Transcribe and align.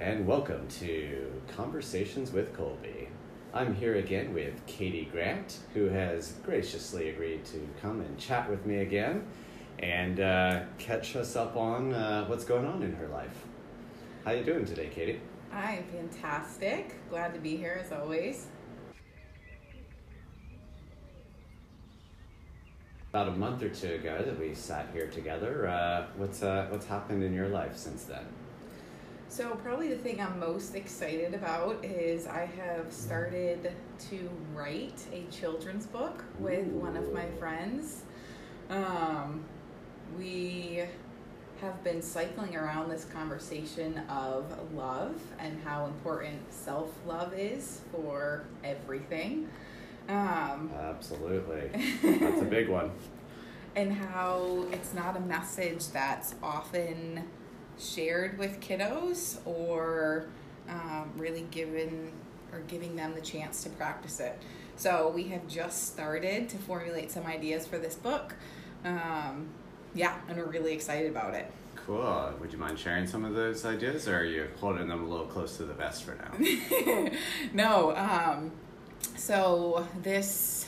and 0.00 0.26
welcome 0.26 0.66
to 0.66 1.30
Conversations 1.54 2.32
with 2.32 2.56
Colby. 2.56 3.10
I'm 3.52 3.74
here 3.74 3.96
again 3.96 4.32
with 4.32 4.64
Katy 4.64 5.10
Grant, 5.12 5.58
who 5.74 5.90
has 5.90 6.36
graciously 6.42 7.10
agreed 7.10 7.44
to 7.44 7.68
come 7.82 8.00
and 8.00 8.18
chat 8.18 8.48
with 8.48 8.64
me 8.64 8.78
again 8.78 9.26
and 9.78 10.18
uh, 10.18 10.62
catch 10.78 11.16
us 11.16 11.36
up 11.36 11.54
on 11.54 11.92
uh, 11.92 12.24
what's 12.28 12.46
going 12.46 12.64
on 12.64 12.82
in 12.82 12.94
her 12.94 13.08
life. 13.08 13.44
How 14.24 14.30
you 14.30 14.42
doing 14.42 14.64
today, 14.64 14.86
Katy? 14.86 15.20
I'm 15.52 15.84
fantastic. 15.84 16.94
Glad 17.10 17.34
to 17.34 17.40
be 17.40 17.58
here 17.58 17.78
as 17.84 17.92
always. 17.92 18.46
About 23.10 23.28
a 23.28 23.32
month 23.32 23.62
or 23.62 23.68
two 23.68 23.96
ago 23.96 24.22
that 24.24 24.40
we 24.40 24.54
sat 24.54 24.88
here 24.94 25.08
together. 25.08 25.68
Uh, 25.68 26.06
what's 26.16 26.42
uh, 26.42 26.68
what's 26.70 26.86
happened 26.86 27.22
in 27.22 27.34
your 27.34 27.48
life 27.48 27.76
since 27.76 28.04
then? 28.04 28.24
So, 29.30 29.50
probably 29.62 29.86
the 29.86 29.96
thing 29.96 30.20
I'm 30.20 30.40
most 30.40 30.74
excited 30.74 31.34
about 31.34 31.84
is 31.84 32.26
I 32.26 32.46
have 32.46 32.92
started 32.92 33.70
to 34.10 34.30
write 34.52 35.06
a 35.12 35.22
children's 35.30 35.86
book 35.86 36.24
with 36.40 36.66
one 36.66 36.96
of 36.96 37.12
my 37.12 37.26
friends. 37.38 38.02
Um, 38.68 39.44
we 40.18 40.82
have 41.60 41.84
been 41.84 42.02
cycling 42.02 42.56
around 42.56 42.90
this 42.90 43.04
conversation 43.04 43.98
of 44.08 44.52
love 44.74 45.14
and 45.38 45.62
how 45.62 45.84
important 45.84 46.52
self 46.52 46.90
love 47.06 47.32
is 47.32 47.82
for 47.92 48.46
everything. 48.64 49.48
Um, 50.08 50.72
Absolutely, 50.76 51.70
that's 52.18 52.42
a 52.42 52.46
big 52.46 52.68
one. 52.68 52.90
and 53.76 53.92
how 53.92 54.66
it's 54.72 54.92
not 54.92 55.16
a 55.16 55.20
message 55.20 55.86
that's 55.90 56.34
often 56.42 57.22
shared 57.80 58.38
with 58.38 58.60
kiddos 58.60 59.38
or 59.46 60.26
um, 60.68 61.12
really 61.16 61.46
given 61.50 62.12
or 62.52 62.60
giving 62.60 62.96
them 62.96 63.14
the 63.14 63.20
chance 63.20 63.62
to 63.62 63.70
practice 63.70 64.20
it. 64.20 64.40
So 64.76 65.12
we 65.14 65.24
have 65.28 65.46
just 65.46 65.88
started 65.92 66.48
to 66.48 66.56
formulate 66.56 67.10
some 67.10 67.26
ideas 67.26 67.66
for 67.66 67.78
this 67.78 67.94
book. 67.94 68.34
Um, 68.84 69.48
yeah, 69.94 70.16
and 70.28 70.36
we're 70.36 70.46
really 70.46 70.72
excited 70.72 71.10
about 71.10 71.34
it. 71.34 71.50
Cool. 71.76 72.32
Would 72.40 72.52
you 72.52 72.58
mind 72.58 72.78
sharing 72.78 73.06
some 73.06 73.24
of 73.24 73.34
those 73.34 73.64
ideas, 73.64 74.08
or 74.08 74.18
are 74.18 74.24
you 74.24 74.48
holding 74.58 74.88
them 74.88 75.04
a 75.04 75.08
little 75.08 75.26
close 75.26 75.56
to 75.56 75.64
the 75.64 75.74
vest 75.74 76.04
for 76.04 76.14
now? 76.14 77.10
no, 77.52 77.96
um, 77.96 78.52
so 79.16 79.86
this 80.02 80.66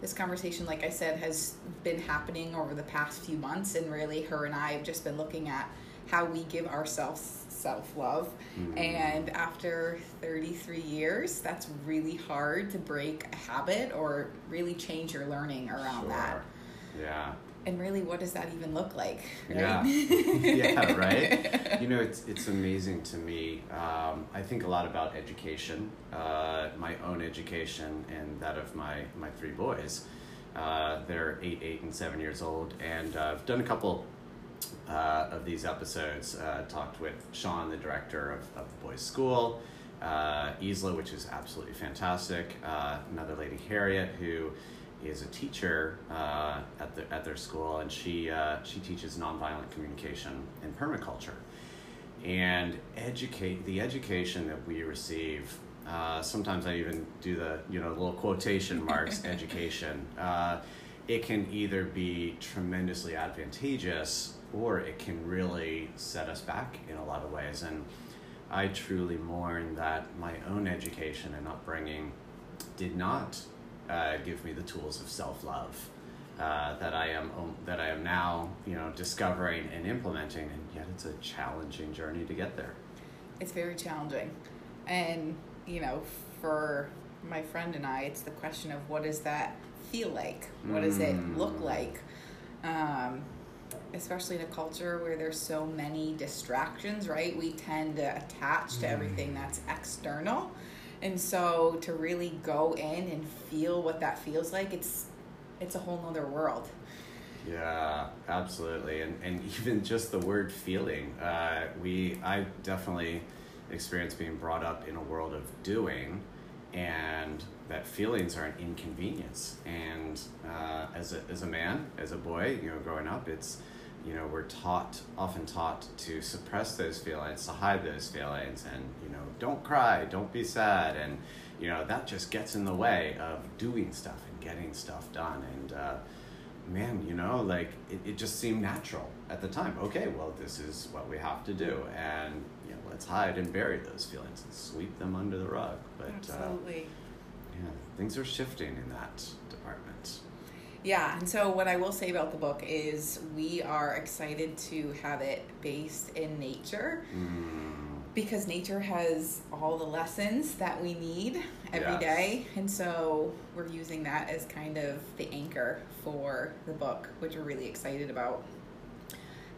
this 0.00 0.12
conversation, 0.12 0.66
like 0.66 0.84
I 0.84 0.90
said, 0.90 1.18
has 1.20 1.54
been 1.82 1.98
happening 1.98 2.54
over 2.54 2.74
the 2.74 2.82
past 2.82 3.22
few 3.22 3.38
months, 3.38 3.74
and 3.74 3.90
really, 3.90 4.22
her 4.22 4.44
and 4.44 4.54
I 4.54 4.72
have 4.72 4.82
just 4.82 5.02
been 5.02 5.16
looking 5.16 5.48
at 5.48 5.68
how 6.10 6.24
we 6.24 6.44
give 6.44 6.66
ourselves 6.66 7.44
self 7.48 7.96
love. 7.96 8.28
Mhm. 8.58 8.78
And 8.78 9.30
after 9.30 9.98
33 10.20 10.80
years, 10.80 11.40
that's 11.40 11.68
really 11.86 12.16
hard 12.16 12.70
to 12.72 12.78
break 12.78 13.26
a 13.32 13.36
habit 13.36 13.92
or 13.94 14.28
really 14.50 14.74
change 14.74 15.14
your 15.14 15.26
learning 15.26 15.70
around 15.70 16.08
that. 16.10 16.42
Yeah. 17.00 17.32
And 17.66 17.80
really, 17.80 18.02
what 18.02 18.20
does 18.20 18.32
that 18.32 18.48
even 18.54 18.74
look 18.74 18.94
like? 18.94 19.22
Yeah. 19.48 19.82
yeah, 19.86 20.92
right. 20.92 21.80
You 21.80 21.88
know, 21.88 21.98
it's 21.98 22.24
it's 22.26 22.48
amazing 22.48 23.02
to 23.04 23.16
me. 23.16 23.62
Um, 23.70 24.26
I 24.34 24.42
think 24.42 24.64
a 24.64 24.68
lot 24.68 24.86
about 24.86 25.16
education, 25.16 25.90
uh, 26.12 26.68
my 26.78 26.94
own 27.06 27.22
education, 27.22 28.04
and 28.10 28.38
that 28.40 28.58
of 28.58 28.74
my 28.74 29.04
my 29.18 29.30
three 29.30 29.52
boys. 29.52 30.04
Uh, 30.54 31.00
they're 31.08 31.38
eight, 31.42 31.60
eight, 31.62 31.82
and 31.82 31.92
seven 31.92 32.20
years 32.20 32.42
old, 32.42 32.74
and 32.80 33.16
uh, 33.16 33.32
I've 33.32 33.46
done 33.46 33.60
a 33.60 33.64
couple 33.64 34.04
uh, 34.88 35.28
of 35.30 35.44
these 35.44 35.64
episodes. 35.64 36.36
Uh, 36.36 36.64
talked 36.68 37.00
with 37.00 37.26
Sean, 37.32 37.70
the 37.70 37.76
director 37.76 38.32
of, 38.32 38.40
of 38.56 38.68
the 38.68 38.86
boys' 38.86 39.00
school, 39.00 39.60
uh, 40.02 40.52
Isla, 40.62 40.94
which 40.94 41.12
is 41.12 41.28
absolutely 41.30 41.74
fantastic. 41.74 42.56
Uh, 42.64 42.98
another 43.12 43.34
lady, 43.34 43.58
Harriet, 43.68 44.10
who 44.18 44.50
is 45.04 45.22
a 45.22 45.26
teacher 45.26 45.98
uh, 46.10 46.60
at 46.80 46.94
the 46.94 47.12
at 47.12 47.24
their 47.24 47.36
school, 47.36 47.78
and 47.78 47.90
she 47.90 48.30
uh, 48.30 48.62
she 48.62 48.80
teaches 48.80 49.16
nonviolent 49.16 49.70
communication 49.70 50.42
and 50.62 50.76
permaculture. 50.78 51.34
And 52.24 52.78
educate 52.96 53.64
the 53.66 53.80
education 53.80 54.46
that 54.48 54.66
we 54.66 54.82
receive. 54.82 55.52
Uh, 55.86 56.22
sometimes 56.22 56.66
I 56.66 56.76
even 56.76 57.06
do 57.20 57.36
the 57.36 57.60
you 57.68 57.80
know 57.80 57.90
little 57.90 58.12
quotation 58.12 58.84
marks 58.92 59.24
education. 59.24 60.06
Uh, 60.18 60.60
it 61.06 61.22
can 61.22 61.46
either 61.52 61.84
be 61.84 62.36
tremendously 62.40 63.14
advantageous 63.14 64.33
or 64.54 64.80
it 64.80 64.98
can 64.98 65.26
really 65.26 65.90
set 65.96 66.28
us 66.28 66.40
back 66.40 66.78
in 66.88 66.96
a 66.96 67.04
lot 67.04 67.22
of 67.24 67.32
ways. 67.32 67.62
And 67.62 67.84
I 68.50 68.68
truly 68.68 69.16
mourn 69.16 69.74
that 69.76 70.06
my 70.18 70.34
own 70.48 70.68
education 70.68 71.34
and 71.34 71.48
upbringing 71.48 72.12
did 72.76 72.96
not 72.96 73.40
uh, 73.90 74.16
give 74.24 74.44
me 74.44 74.52
the 74.52 74.62
tools 74.62 75.00
of 75.00 75.08
self 75.08 75.44
love 75.44 75.88
uh, 76.38 76.76
that 76.78 76.94
I 76.94 77.08
am 77.08 77.30
um, 77.38 77.54
that 77.66 77.80
I 77.80 77.88
am 77.88 78.02
now 78.02 78.48
you 78.66 78.74
know 78.74 78.92
discovering 78.96 79.68
and 79.74 79.86
implementing, 79.86 80.44
and 80.44 80.60
yet 80.74 80.86
it's 80.94 81.04
a 81.04 81.12
challenging 81.14 81.92
journey 81.92 82.24
to 82.24 82.34
get 82.34 82.56
there. 82.56 82.74
it's 83.40 83.52
very 83.52 83.74
challenging 83.74 84.30
and 84.86 85.34
you 85.66 85.80
know 85.80 86.02
for 86.40 86.88
my 87.28 87.42
friend 87.42 87.74
and 87.74 87.86
i 87.86 88.02
it's 88.02 88.20
the 88.20 88.30
question 88.32 88.70
of 88.70 88.78
what 88.90 89.02
does 89.02 89.20
that 89.20 89.56
feel 89.90 90.10
like 90.10 90.46
what 90.66 90.82
does 90.82 90.98
it 90.98 91.16
look 91.36 91.56
Mm. 91.58 91.62
like 91.62 92.00
um, 92.64 93.22
especially 93.94 94.36
in 94.36 94.42
a 94.42 94.46
culture 94.46 94.98
where 94.98 95.16
there's 95.16 95.38
so 95.40 95.64
many 95.66 96.14
distractions 96.18 97.08
right 97.08 97.36
we 97.36 97.52
tend 97.52 97.96
to 97.96 98.16
attach 98.16 98.78
to 98.78 98.88
everything 98.88 99.30
Mm. 99.30 99.34
that's 99.34 99.60
external 99.68 100.50
and 101.02 101.20
so 101.20 101.78
to 101.82 101.92
really 101.92 102.38
go 102.42 102.74
in 102.74 103.08
and 103.10 103.26
feel 103.50 103.82
what 103.82 104.00
that 104.00 104.18
feels 104.18 104.52
like 104.52 104.72
it's 104.72 105.06
it's 105.60 105.74
a 105.74 105.78
whole 105.78 106.00
nother 106.02 106.26
world 106.26 106.68
Yeah, 107.48 108.06
absolutely, 108.28 109.02
and 109.02 109.14
and 109.22 109.40
even 109.60 109.84
just 109.84 110.10
the 110.10 110.18
word 110.18 110.50
feeling, 110.50 111.12
uh, 111.20 111.66
we 111.82 112.18
I 112.24 112.46
definitely 112.62 113.20
experienced 113.70 114.18
being 114.18 114.36
brought 114.36 114.64
up 114.64 114.88
in 114.88 114.96
a 114.96 115.00
world 115.02 115.34
of 115.34 115.42
doing, 115.62 116.20
and 116.72 117.44
that 117.68 117.86
feelings 117.86 118.36
are 118.38 118.44
an 118.46 118.54
inconvenience. 118.58 119.56
And 119.66 120.18
uh, 120.48 120.86
as 120.94 121.12
a 121.12 121.20
as 121.30 121.42
a 121.42 121.46
man, 121.46 121.86
as 121.98 122.12
a 122.12 122.16
boy, 122.16 122.58
you 122.62 122.70
know, 122.70 122.78
growing 122.82 123.06
up, 123.06 123.28
it's 123.28 123.58
you 124.06 124.14
know 124.14 124.26
we're 124.26 124.42
taught 124.42 125.00
often 125.16 125.46
taught 125.46 125.86
to 125.98 126.20
suppress 126.20 126.76
those 126.76 126.98
feelings, 126.98 127.46
to 127.46 127.52
hide 127.52 127.84
those 127.84 128.08
feelings, 128.08 128.64
and 128.72 128.84
you 129.02 129.08
know 129.10 129.22
don't 129.38 129.62
cry, 129.64 130.04
don't 130.04 130.32
be 130.32 130.44
sad, 130.44 130.96
and 130.96 131.18
you 131.60 131.68
know 131.68 131.84
that 131.86 132.06
just 132.06 132.30
gets 132.30 132.54
in 132.54 132.64
the 132.64 132.74
way 132.74 133.16
of 133.20 133.40
doing 133.58 133.92
stuff 133.92 134.20
and 134.30 134.40
getting 134.40 134.72
stuff 134.74 135.10
done, 135.12 135.44
and. 135.54 135.72
Uh, 135.72 135.94
man, 136.68 137.04
you 137.06 137.14
know, 137.14 137.42
like 137.42 137.70
it, 137.90 138.00
it 138.04 138.16
just 138.16 138.40
seemed 138.40 138.62
natural 138.62 139.08
at 139.28 139.40
the 139.40 139.48
time. 139.48 139.76
Okay, 139.82 140.08
well, 140.08 140.32
this 140.38 140.58
is 140.58 140.88
what 140.92 141.08
we 141.08 141.18
have 141.18 141.44
to 141.44 141.54
do, 141.54 141.86
and 141.96 142.42
you 142.66 142.72
know, 142.72 142.80
let's 142.90 143.04
hide 143.04 143.38
and 143.38 143.52
bury 143.52 143.78
those 143.78 144.06
feelings 144.10 144.42
and 144.42 144.52
sweep 144.52 144.98
them 144.98 145.14
under 145.14 145.38
the 145.38 145.46
rug. 145.46 145.78
But 145.98 146.30
uh, 146.30 146.52
yeah, 146.66 147.70
things 147.96 148.16
are 148.18 148.24
shifting 148.24 148.76
in 148.76 148.88
that. 148.90 149.28
Yeah, 150.84 151.18
and 151.18 151.26
so 151.28 151.48
what 151.50 151.66
I 151.66 151.76
will 151.76 151.92
say 151.92 152.10
about 152.10 152.30
the 152.30 152.36
book 152.36 152.62
is 152.66 153.20
we 153.34 153.62
are 153.62 153.94
excited 153.94 154.56
to 154.70 154.92
have 155.02 155.22
it 155.22 155.42
based 155.62 156.10
in 156.10 156.38
nature 156.38 157.04
Mm, 157.16 158.02
because 158.14 158.46
nature 158.46 158.78
has 158.80 159.40
all 159.50 159.78
the 159.78 159.84
lessons 159.84 160.54
that 160.56 160.80
we 160.82 160.92
need 160.94 161.42
every 161.72 161.92
Yes. 161.92 162.00
day, 162.00 162.46
And 162.54 162.70
so 162.70 163.32
we're 163.56 163.66
using 163.66 164.02
that 164.04 164.28
as 164.28 164.44
kind 164.44 164.76
of 164.76 165.00
the 165.16 165.28
anchor 165.32 165.80
for 166.04 166.52
the 166.66 166.72
book, 166.74 167.08
which 167.18 167.34
we're 167.34 167.42
really 167.42 167.66
excited 167.66 168.10
about. 168.10 168.44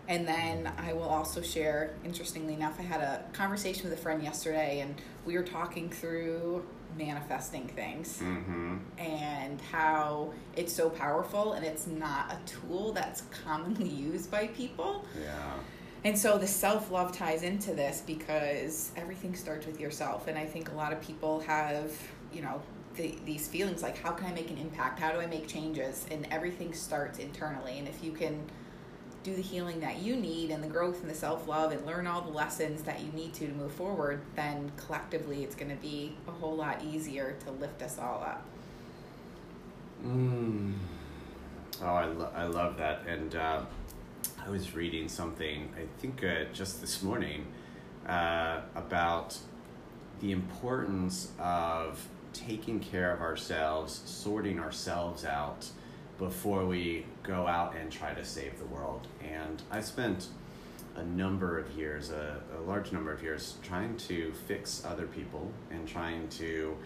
And 0.08 0.26
then 0.28 0.72
I 0.78 0.92
will 0.92 1.02
also 1.08 1.42
share, 1.42 1.90
interestingly 2.04 2.54
enough, 2.54 2.78
I 2.78 2.82
had 2.82 3.00
a 3.00 3.24
conversation 3.32 3.90
with 3.90 3.98
a 3.98 4.00
friend 4.00 4.22
yesterday 4.22 4.78
and 4.80 4.94
we 5.26 5.34
were 5.36 5.42
talking 5.42 5.90
through 5.90 6.64
manifesting 6.96 7.66
things 7.68 8.18
hmm 8.18 8.76
and 8.98 9.60
how 9.60 10.32
it's 10.56 10.72
so 10.72 10.88
powerful 10.88 11.52
and 11.52 11.64
it's 11.64 11.86
not 11.86 12.32
a 12.32 12.38
tool 12.46 12.92
that's 12.92 13.22
commonly 13.44 13.88
used 14.10 14.30
by 14.30 14.46
people. 14.48 15.04
Yeah. 15.20 15.54
And 16.04 16.16
so 16.16 16.38
the 16.38 16.46
self 16.46 16.90
love 16.90 17.10
ties 17.10 17.42
into 17.42 17.74
this 17.74 18.02
because 18.06 18.92
everything 18.96 19.34
starts 19.34 19.66
with 19.66 19.80
yourself. 19.80 20.28
And 20.28 20.38
I 20.38 20.44
think 20.44 20.70
a 20.70 20.74
lot 20.74 20.92
of 20.92 21.00
people 21.00 21.40
have, 21.40 21.92
you 22.32 22.42
know, 22.42 22.62
the, 22.94 23.16
these 23.24 23.48
feelings 23.48 23.82
like, 23.82 23.98
how 23.98 24.12
can 24.12 24.26
I 24.26 24.32
make 24.32 24.50
an 24.50 24.56
impact? 24.56 25.00
How 25.00 25.12
do 25.12 25.18
I 25.18 25.26
make 25.26 25.48
changes? 25.48 26.06
And 26.10 26.26
everything 26.30 26.72
starts 26.72 27.18
internally. 27.18 27.78
And 27.78 27.88
if 27.88 28.04
you 28.04 28.12
can 28.12 28.40
do 29.26 29.34
the 29.34 29.42
healing 29.42 29.80
that 29.80 29.98
you 29.98 30.14
need 30.14 30.52
and 30.52 30.62
the 30.62 30.68
growth 30.68 31.00
and 31.00 31.10
the 31.10 31.14
self 31.14 31.48
love 31.48 31.72
and 31.72 31.84
learn 31.84 32.06
all 32.06 32.20
the 32.20 32.30
lessons 32.30 32.82
that 32.82 33.00
you 33.00 33.10
need 33.10 33.34
to 33.34 33.48
to 33.48 33.52
move 33.54 33.72
forward, 33.72 34.20
then 34.36 34.70
collectively 34.76 35.42
it's 35.42 35.56
going 35.56 35.70
to 35.70 35.82
be 35.82 36.16
a 36.28 36.30
whole 36.30 36.54
lot 36.54 36.80
easier 36.84 37.36
to 37.44 37.50
lift 37.50 37.82
us 37.82 37.98
all 37.98 38.22
up. 38.22 38.44
Mm. 40.04 40.74
Oh, 41.82 41.86
I, 41.86 42.04
lo- 42.06 42.30
I 42.36 42.44
love 42.44 42.76
that. 42.78 43.04
And 43.08 43.34
uh, 43.34 43.62
I 44.44 44.48
was 44.48 44.76
reading 44.76 45.08
something, 45.08 45.72
I 45.76 45.86
think 46.00 46.22
uh, 46.22 46.44
just 46.52 46.80
this 46.80 47.02
morning, 47.02 47.46
uh, 48.06 48.60
about 48.76 49.36
the 50.20 50.30
importance 50.30 51.32
of 51.40 52.06
taking 52.32 52.78
care 52.78 53.12
of 53.12 53.20
ourselves, 53.20 54.02
sorting 54.04 54.60
ourselves 54.60 55.24
out 55.24 55.66
before 56.18 56.64
we 56.66 57.04
go 57.22 57.46
out 57.46 57.74
and 57.76 57.90
try 57.90 58.14
to 58.14 58.24
save 58.24 58.58
the 58.58 58.64
world. 58.66 59.06
And 59.22 59.62
I 59.70 59.80
spent 59.80 60.28
a 60.96 61.02
number 61.02 61.58
of 61.58 61.70
years, 61.72 62.10
a, 62.10 62.40
a 62.58 62.60
large 62.62 62.92
number 62.92 63.12
of 63.12 63.22
years, 63.22 63.56
trying 63.62 63.96
to 63.98 64.32
fix 64.46 64.84
other 64.84 65.06
people 65.06 65.50
and 65.70 65.86
trying 65.86 66.28
to, 66.28 66.76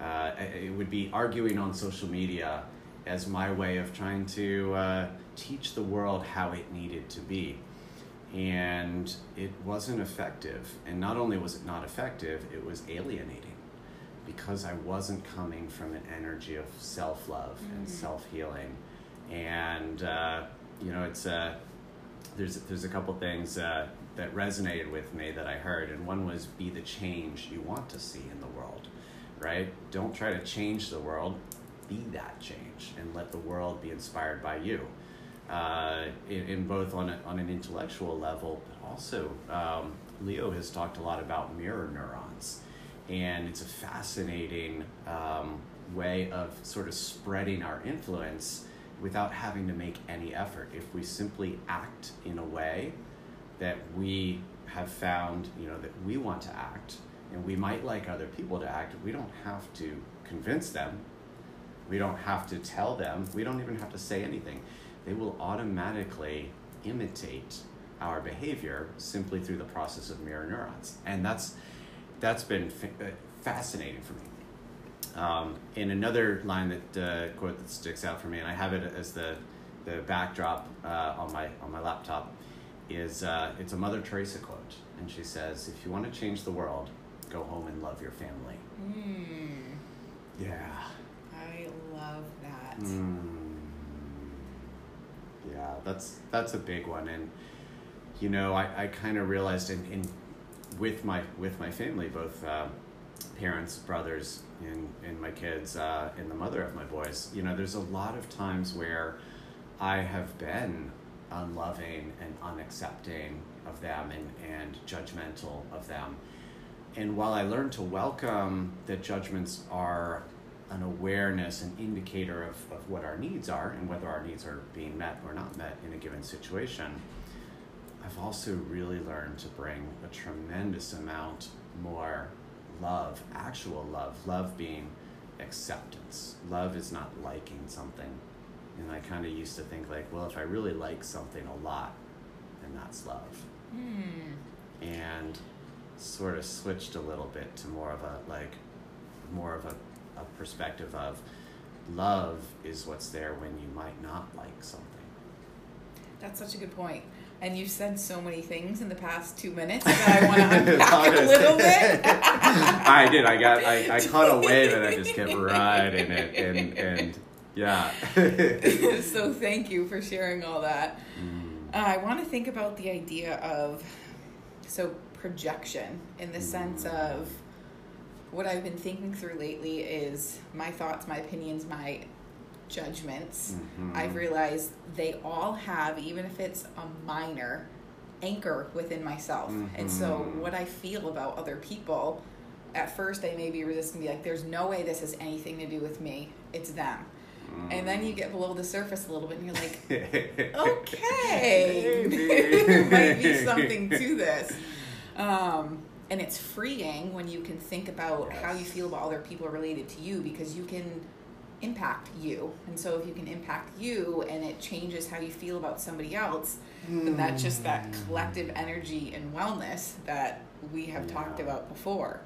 uh, 0.00 0.30
it 0.38 0.72
would 0.72 0.90
be 0.90 1.10
arguing 1.12 1.58
on 1.58 1.74
social 1.74 2.08
media 2.08 2.62
as 3.06 3.26
my 3.26 3.52
way 3.52 3.78
of 3.78 3.92
trying 3.92 4.24
to 4.26 4.74
uh, 4.74 5.08
teach 5.36 5.74
the 5.74 5.82
world 5.82 6.24
how 6.24 6.52
it 6.52 6.72
needed 6.72 7.08
to 7.10 7.20
be. 7.20 7.58
And 8.34 9.12
it 9.36 9.50
wasn't 9.64 10.00
effective. 10.00 10.74
And 10.86 11.00
not 11.00 11.16
only 11.16 11.38
was 11.38 11.56
it 11.56 11.64
not 11.64 11.84
effective, 11.84 12.44
it 12.52 12.64
was 12.64 12.82
alienating 12.88 13.57
because 14.28 14.64
I 14.64 14.74
wasn't 14.74 15.24
coming 15.34 15.68
from 15.68 15.94
an 15.94 16.02
energy 16.14 16.56
of 16.56 16.66
self 16.78 17.28
love 17.28 17.58
mm-hmm. 17.62 17.76
and 17.76 17.88
self 17.88 18.26
healing. 18.30 18.76
And, 19.30 20.02
uh, 20.02 20.44
you 20.82 20.92
know, 20.92 21.04
it's 21.04 21.26
uh, 21.26 21.54
there's, 22.36 22.56
there's 22.62 22.84
a 22.84 22.88
couple 22.88 23.14
things 23.14 23.58
uh, 23.58 23.88
that 24.16 24.34
resonated 24.34 24.90
with 24.90 25.12
me 25.14 25.30
that 25.32 25.46
I 25.46 25.54
heard. 25.54 25.90
And 25.90 26.06
one 26.06 26.26
was 26.26 26.46
be 26.46 26.70
the 26.70 26.82
change 26.82 27.48
you 27.50 27.60
want 27.62 27.88
to 27.90 27.98
see 27.98 28.22
in 28.30 28.40
the 28.40 28.46
world, 28.48 28.88
right? 29.38 29.72
Don't 29.90 30.14
try 30.14 30.32
to 30.32 30.44
change 30.44 30.90
the 30.90 30.98
world, 30.98 31.38
be 31.88 32.04
that 32.12 32.38
change 32.40 32.92
and 32.98 33.14
let 33.14 33.32
the 33.32 33.38
world 33.38 33.82
be 33.82 33.90
inspired 33.90 34.42
by 34.42 34.56
you. 34.56 34.86
Uh, 35.48 36.04
in, 36.28 36.42
in, 36.42 36.66
both 36.66 36.92
on, 36.92 37.08
a, 37.08 37.18
on 37.24 37.38
an 37.38 37.48
intellectual 37.48 38.18
level, 38.18 38.60
but 38.68 38.86
also 38.90 39.30
um, 39.48 39.94
Leo 40.20 40.50
has 40.50 40.68
talked 40.68 40.98
a 40.98 41.02
lot 41.02 41.20
about 41.20 41.56
mirror 41.56 41.90
neurons 41.94 42.60
and 43.08 43.48
it's 43.48 43.62
a 43.62 43.66
fascinating 43.66 44.84
um, 45.06 45.60
way 45.94 46.30
of 46.30 46.52
sort 46.62 46.88
of 46.88 46.94
spreading 46.94 47.62
our 47.62 47.80
influence 47.84 48.66
without 49.00 49.32
having 49.32 49.66
to 49.68 49.72
make 49.72 49.96
any 50.08 50.34
effort. 50.34 50.68
If 50.74 50.92
we 50.92 51.02
simply 51.02 51.58
act 51.68 52.12
in 52.24 52.38
a 52.38 52.44
way 52.44 52.92
that 53.58 53.78
we 53.96 54.40
have 54.66 54.90
found, 54.90 55.48
you 55.58 55.66
know, 55.66 55.78
that 55.78 55.92
we 56.04 56.16
want 56.16 56.42
to 56.42 56.54
act, 56.54 56.96
and 57.32 57.44
we 57.44 57.56
might 57.56 57.84
like 57.84 58.08
other 58.08 58.26
people 58.26 58.58
to 58.60 58.68
act, 58.68 58.94
we 59.04 59.12
don't 59.12 59.30
have 59.44 59.72
to 59.74 60.00
convince 60.24 60.70
them. 60.70 60.98
We 61.88 61.98
don't 61.98 62.16
have 62.16 62.46
to 62.48 62.58
tell 62.58 62.96
them. 62.96 63.26
We 63.34 63.44
don't 63.44 63.60
even 63.60 63.78
have 63.78 63.92
to 63.92 63.98
say 63.98 64.22
anything. 64.22 64.62
They 65.06 65.14
will 65.14 65.36
automatically 65.40 66.50
imitate 66.84 67.56
our 68.00 68.20
behavior 68.20 68.88
simply 68.98 69.40
through 69.40 69.56
the 69.56 69.64
process 69.64 70.10
of 70.10 70.20
mirror 70.20 70.46
neurons. 70.46 70.98
And 71.06 71.24
that's 71.24 71.54
that's 72.20 72.44
been 72.44 72.70
fa- 72.70 72.88
uh, 73.00 73.04
fascinating 73.42 74.00
for 74.02 74.14
me. 74.14 74.20
Um, 75.14 75.56
and 75.76 75.90
another 75.90 76.42
line 76.44 76.68
that 76.68 77.02
uh, 77.02 77.28
quote 77.38 77.58
that 77.58 77.70
sticks 77.70 78.04
out 78.04 78.20
for 78.20 78.28
me, 78.28 78.38
and 78.38 78.48
I 78.48 78.54
have 78.54 78.72
it 78.72 78.92
as 78.94 79.12
the 79.12 79.36
the 79.84 80.02
backdrop 80.06 80.68
uh, 80.84 81.14
on 81.18 81.32
my 81.32 81.48
on 81.62 81.70
my 81.72 81.80
laptop, 81.80 82.34
is 82.88 83.24
uh, 83.24 83.52
it's 83.58 83.72
a 83.72 83.76
Mother 83.76 84.00
Teresa 84.00 84.38
quote, 84.38 84.74
and 85.00 85.10
she 85.10 85.24
says, 85.24 85.68
"If 85.68 85.84
you 85.84 85.90
want 85.90 86.12
to 86.12 86.20
change 86.20 86.44
the 86.44 86.52
world, 86.52 86.90
go 87.30 87.42
home 87.44 87.66
and 87.66 87.82
love 87.82 88.00
your 88.02 88.12
family." 88.12 88.54
Mm. 88.80 89.76
Yeah. 90.40 90.84
I 91.34 91.66
love 91.92 92.24
that. 92.42 92.78
Mm. 92.78 93.18
Yeah, 95.52 95.74
that's 95.84 96.16
that's 96.30 96.54
a 96.54 96.58
big 96.58 96.86
one, 96.86 97.08
and 97.08 97.30
you 98.20 98.28
know, 98.28 98.54
I, 98.54 98.84
I 98.84 98.86
kind 98.88 99.16
of 99.16 99.28
realized 99.28 99.70
in, 99.70 99.84
in 99.92 100.02
with 100.78 101.04
my 101.04 101.22
with 101.38 101.58
my 101.58 101.70
family, 101.70 102.08
both 102.08 102.44
uh, 102.44 102.66
parents, 103.38 103.78
brothers, 103.78 104.42
and 104.60 104.88
and 105.04 105.20
my 105.20 105.30
kids, 105.30 105.76
uh, 105.76 106.10
and 106.18 106.30
the 106.30 106.34
mother 106.34 106.62
of 106.62 106.74
my 106.74 106.84
boys. 106.84 107.30
You 107.34 107.42
know, 107.42 107.56
there's 107.56 107.74
a 107.74 107.80
lot 107.80 108.16
of 108.16 108.28
times 108.30 108.74
where 108.74 109.18
I 109.80 109.98
have 109.98 110.36
been 110.38 110.90
unloving 111.30 112.12
and 112.20 112.40
unaccepting 112.40 113.38
of 113.66 113.80
them 113.80 114.10
and, 114.10 114.30
and 114.50 114.78
judgmental 114.86 115.62
of 115.72 115.86
them. 115.86 116.16
And 116.96 117.16
while 117.16 117.34
I 117.34 117.42
learned 117.42 117.72
to 117.72 117.82
welcome 117.82 118.72
that 118.86 119.02
judgments 119.02 119.62
are 119.70 120.22
an 120.70 120.82
awareness, 120.82 121.62
an 121.62 121.76
indicator 121.78 122.42
of, 122.42 122.56
of 122.72 122.88
what 122.90 123.04
our 123.04 123.16
needs 123.18 123.48
are 123.48 123.70
and 123.70 123.88
whether 123.88 124.08
our 124.08 124.24
needs 124.24 124.44
are 124.44 124.62
being 124.74 124.96
met 124.98 125.20
or 125.26 125.32
not 125.32 125.56
met 125.56 125.76
in 125.86 125.92
a 125.92 125.96
given 125.96 126.22
situation, 126.22 127.00
I've 128.08 128.18
also 128.18 128.54
really 128.70 129.00
learned 129.00 129.36
to 129.40 129.48
bring 129.48 129.86
a 130.02 130.06
tremendous 130.06 130.94
amount 130.94 131.48
more 131.82 132.28
love, 132.80 133.22
actual 133.34 133.86
love, 133.92 134.16
love 134.26 134.56
being 134.56 134.88
acceptance. 135.40 136.36
Love 136.48 136.74
is 136.74 136.90
not 136.90 137.12
liking 137.22 137.60
something. 137.66 138.10
And 138.78 138.90
I 138.90 139.00
kind 139.00 139.26
of 139.26 139.32
used 139.32 139.56
to 139.56 139.62
think, 139.62 139.90
like, 139.90 140.10
well, 140.10 140.24
if 140.24 140.38
I 140.38 140.40
really 140.40 140.72
like 140.72 141.04
something 141.04 141.46
a 141.46 141.56
lot, 141.62 141.92
then 142.62 142.70
that's 142.74 143.06
love. 143.06 143.44
Mm. 143.76 144.32
And 144.80 145.38
sort 145.98 146.38
of 146.38 146.46
switched 146.46 146.94
a 146.94 147.00
little 147.00 147.30
bit 147.34 147.56
to 147.56 147.68
more 147.68 147.90
of 147.90 148.02
a, 148.04 148.20
like, 148.26 148.52
more 149.34 149.54
of 149.54 149.66
a, 149.66 149.74
a 150.18 150.24
perspective 150.38 150.94
of 150.94 151.20
love 151.92 152.40
is 152.64 152.86
what's 152.86 153.10
there 153.10 153.34
when 153.34 153.58
you 153.60 153.68
might 153.74 154.00
not 154.02 154.28
like 154.34 154.62
something. 154.62 154.86
That's 156.20 156.40
such 156.40 156.54
a 156.54 156.58
good 156.58 156.74
point. 156.74 157.04
And 157.40 157.56
you've 157.56 157.70
said 157.70 158.00
so 158.00 158.20
many 158.20 158.42
things 158.42 158.80
in 158.80 158.88
the 158.88 158.96
past 158.96 159.38
two 159.38 159.52
minutes 159.52 159.84
that 159.84 160.22
I 160.22 160.26
want 160.26 160.40
to 160.66 160.72
unpack 160.74 161.20
a 161.20 161.26
little 161.26 161.56
bit. 161.56 162.00
I 162.04 163.08
did. 163.10 163.24
I 163.24 163.36
got. 163.36 163.64
I, 163.64 163.96
I 163.96 164.00
caught 164.00 164.30
a 164.30 164.38
wave 164.38 164.72
and 164.72 164.84
I 164.84 164.96
just 164.96 165.14
kept 165.14 165.34
riding 165.34 166.10
it, 166.10 166.34
and 166.34 166.78
and 166.78 167.18
yeah. 167.58 167.90
so 169.00 169.32
thank 169.32 169.68
you 169.68 169.86
for 169.88 170.00
sharing 170.00 170.44
all 170.44 170.60
that. 170.60 171.00
Mm. 171.20 171.74
Uh, 171.74 171.78
I 171.78 171.96
want 171.96 172.20
to 172.20 172.24
think 172.24 172.46
about 172.46 172.76
the 172.76 172.88
idea 172.88 173.36
of 173.38 173.82
so 174.66 174.94
projection 175.14 175.98
in 176.20 176.30
the 176.30 176.38
mm. 176.38 176.42
sense 176.42 176.84
of 176.84 177.28
what 178.30 178.46
I've 178.46 178.62
been 178.62 178.76
thinking 178.76 179.12
through 179.12 179.38
lately 179.38 179.80
is 179.80 180.38
my 180.54 180.70
thoughts, 180.70 181.08
my 181.08 181.16
opinions, 181.16 181.66
my 181.66 182.00
judgments, 182.68 183.54
mm-hmm. 183.54 183.96
I've 183.96 184.14
realized 184.14 184.72
they 184.94 185.14
all 185.24 185.54
have, 185.54 185.98
even 185.98 186.24
if 186.24 186.40
it's 186.40 186.64
a 186.64 187.06
minor, 187.06 187.66
anchor 188.22 188.68
within 188.74 189.04
myself. 189.04 189.50
Mm-hmm. 189.50 189.76
And 189.76 189.90
so, 189.90 190.20
mm-hmm. 190.20 190.40
what 190.40 190.54
I 190.54 190.64
feel 190.64 191.08
about 191.08 191.36
other 191.38 191.56
people, 191.56 192.22
at 192.74 192.94
first 192.96 193.24
I 193.24 193.34
may 193.36 193.50
be 193.50 193.64
resisting, 193.64 194.00
be 194.00 194.08
like, 194.08 194.22
there's 194.22 194.44
no 194.44 194.68
way 194.68 194.82
this 194.82 195.00
has 195.00 195.16
anything 195.20 195.58
to 195.58 195.66
do 195.66 195.80
with 195.80 196.00
me, 196.00 196.30
it's 196.52 196.70
them. 196.70 197.04
Mm. 197.54 197.72
And 197.72 197.88
then 197.88 198.04
you 198.04 198.12
get 198.12 198.30
below 198.30 198.54
the 198.54 198.64
surface 198.64 199.08
a 199.08 199.12
little 199.12 199.28
bit 199.28 199.38
and 199.38 199.46
you're 199.46 199.54
like, 199.54 200.54
okay, 200.54 202.06
there 202.66 202.84
might 202.84 203.22
be 203.22 203.34
something 203.44 203.90
to 203.90 204.16
this. 204.16 204.52
Um, 205.16 205.82
and 206.10 206.20
it's 206.20 206.38
freeing 206.38 207.12
when 207.12 207.28
you 207.28 207.40
can 207.40 207.58
think 207.58 207.88
about 207.88 208.28
yes. 208.30 208.42
how 208.42 208.52
you 208.52 208.64
feel 208.64 208.86
about 208.86 209.02
other 209.02 209.20
people 209.20 209.48
related 209.48 209.88
to 209.90 210.00
you 210.00 210.20
because 210.20 210.56
you 210.56 210.64
can 210.64 211.00
impact 211.62 212.08
you. 212.20 212.52
And 212.66 212.78
so 212.78 212.98
if 212.98 213.06
you 213.06 213.12
can 213.12 213.26
impact 213.26 213.78
you 213.80 214.24
and 214.28 214.44
it 214.44 214.60
changes 214.60 215.08
how 215.08 215.18
you 215.18 215.30
feel 215.30 215.56
about 215.56 215.80
somebody 215.80 216.14
else, 216.14 216.58
mm. 216.88 217.04
then 217.04 217.16
that's 217.16 217.42
just 217.42 217.62
that 217.64 217.86
hmm. 217.86 218.04
collective 218.06 218.50
energy 218.54 219.12
and 219.14 219.34
wellness 219.34 219.94
that 220.06 220.42
we 220.72 220.86
have 220.86 221.06
yeah. 221.06 221.14
talked 221.14 221.40
about 221.40 221.68
before. 221.68 222.20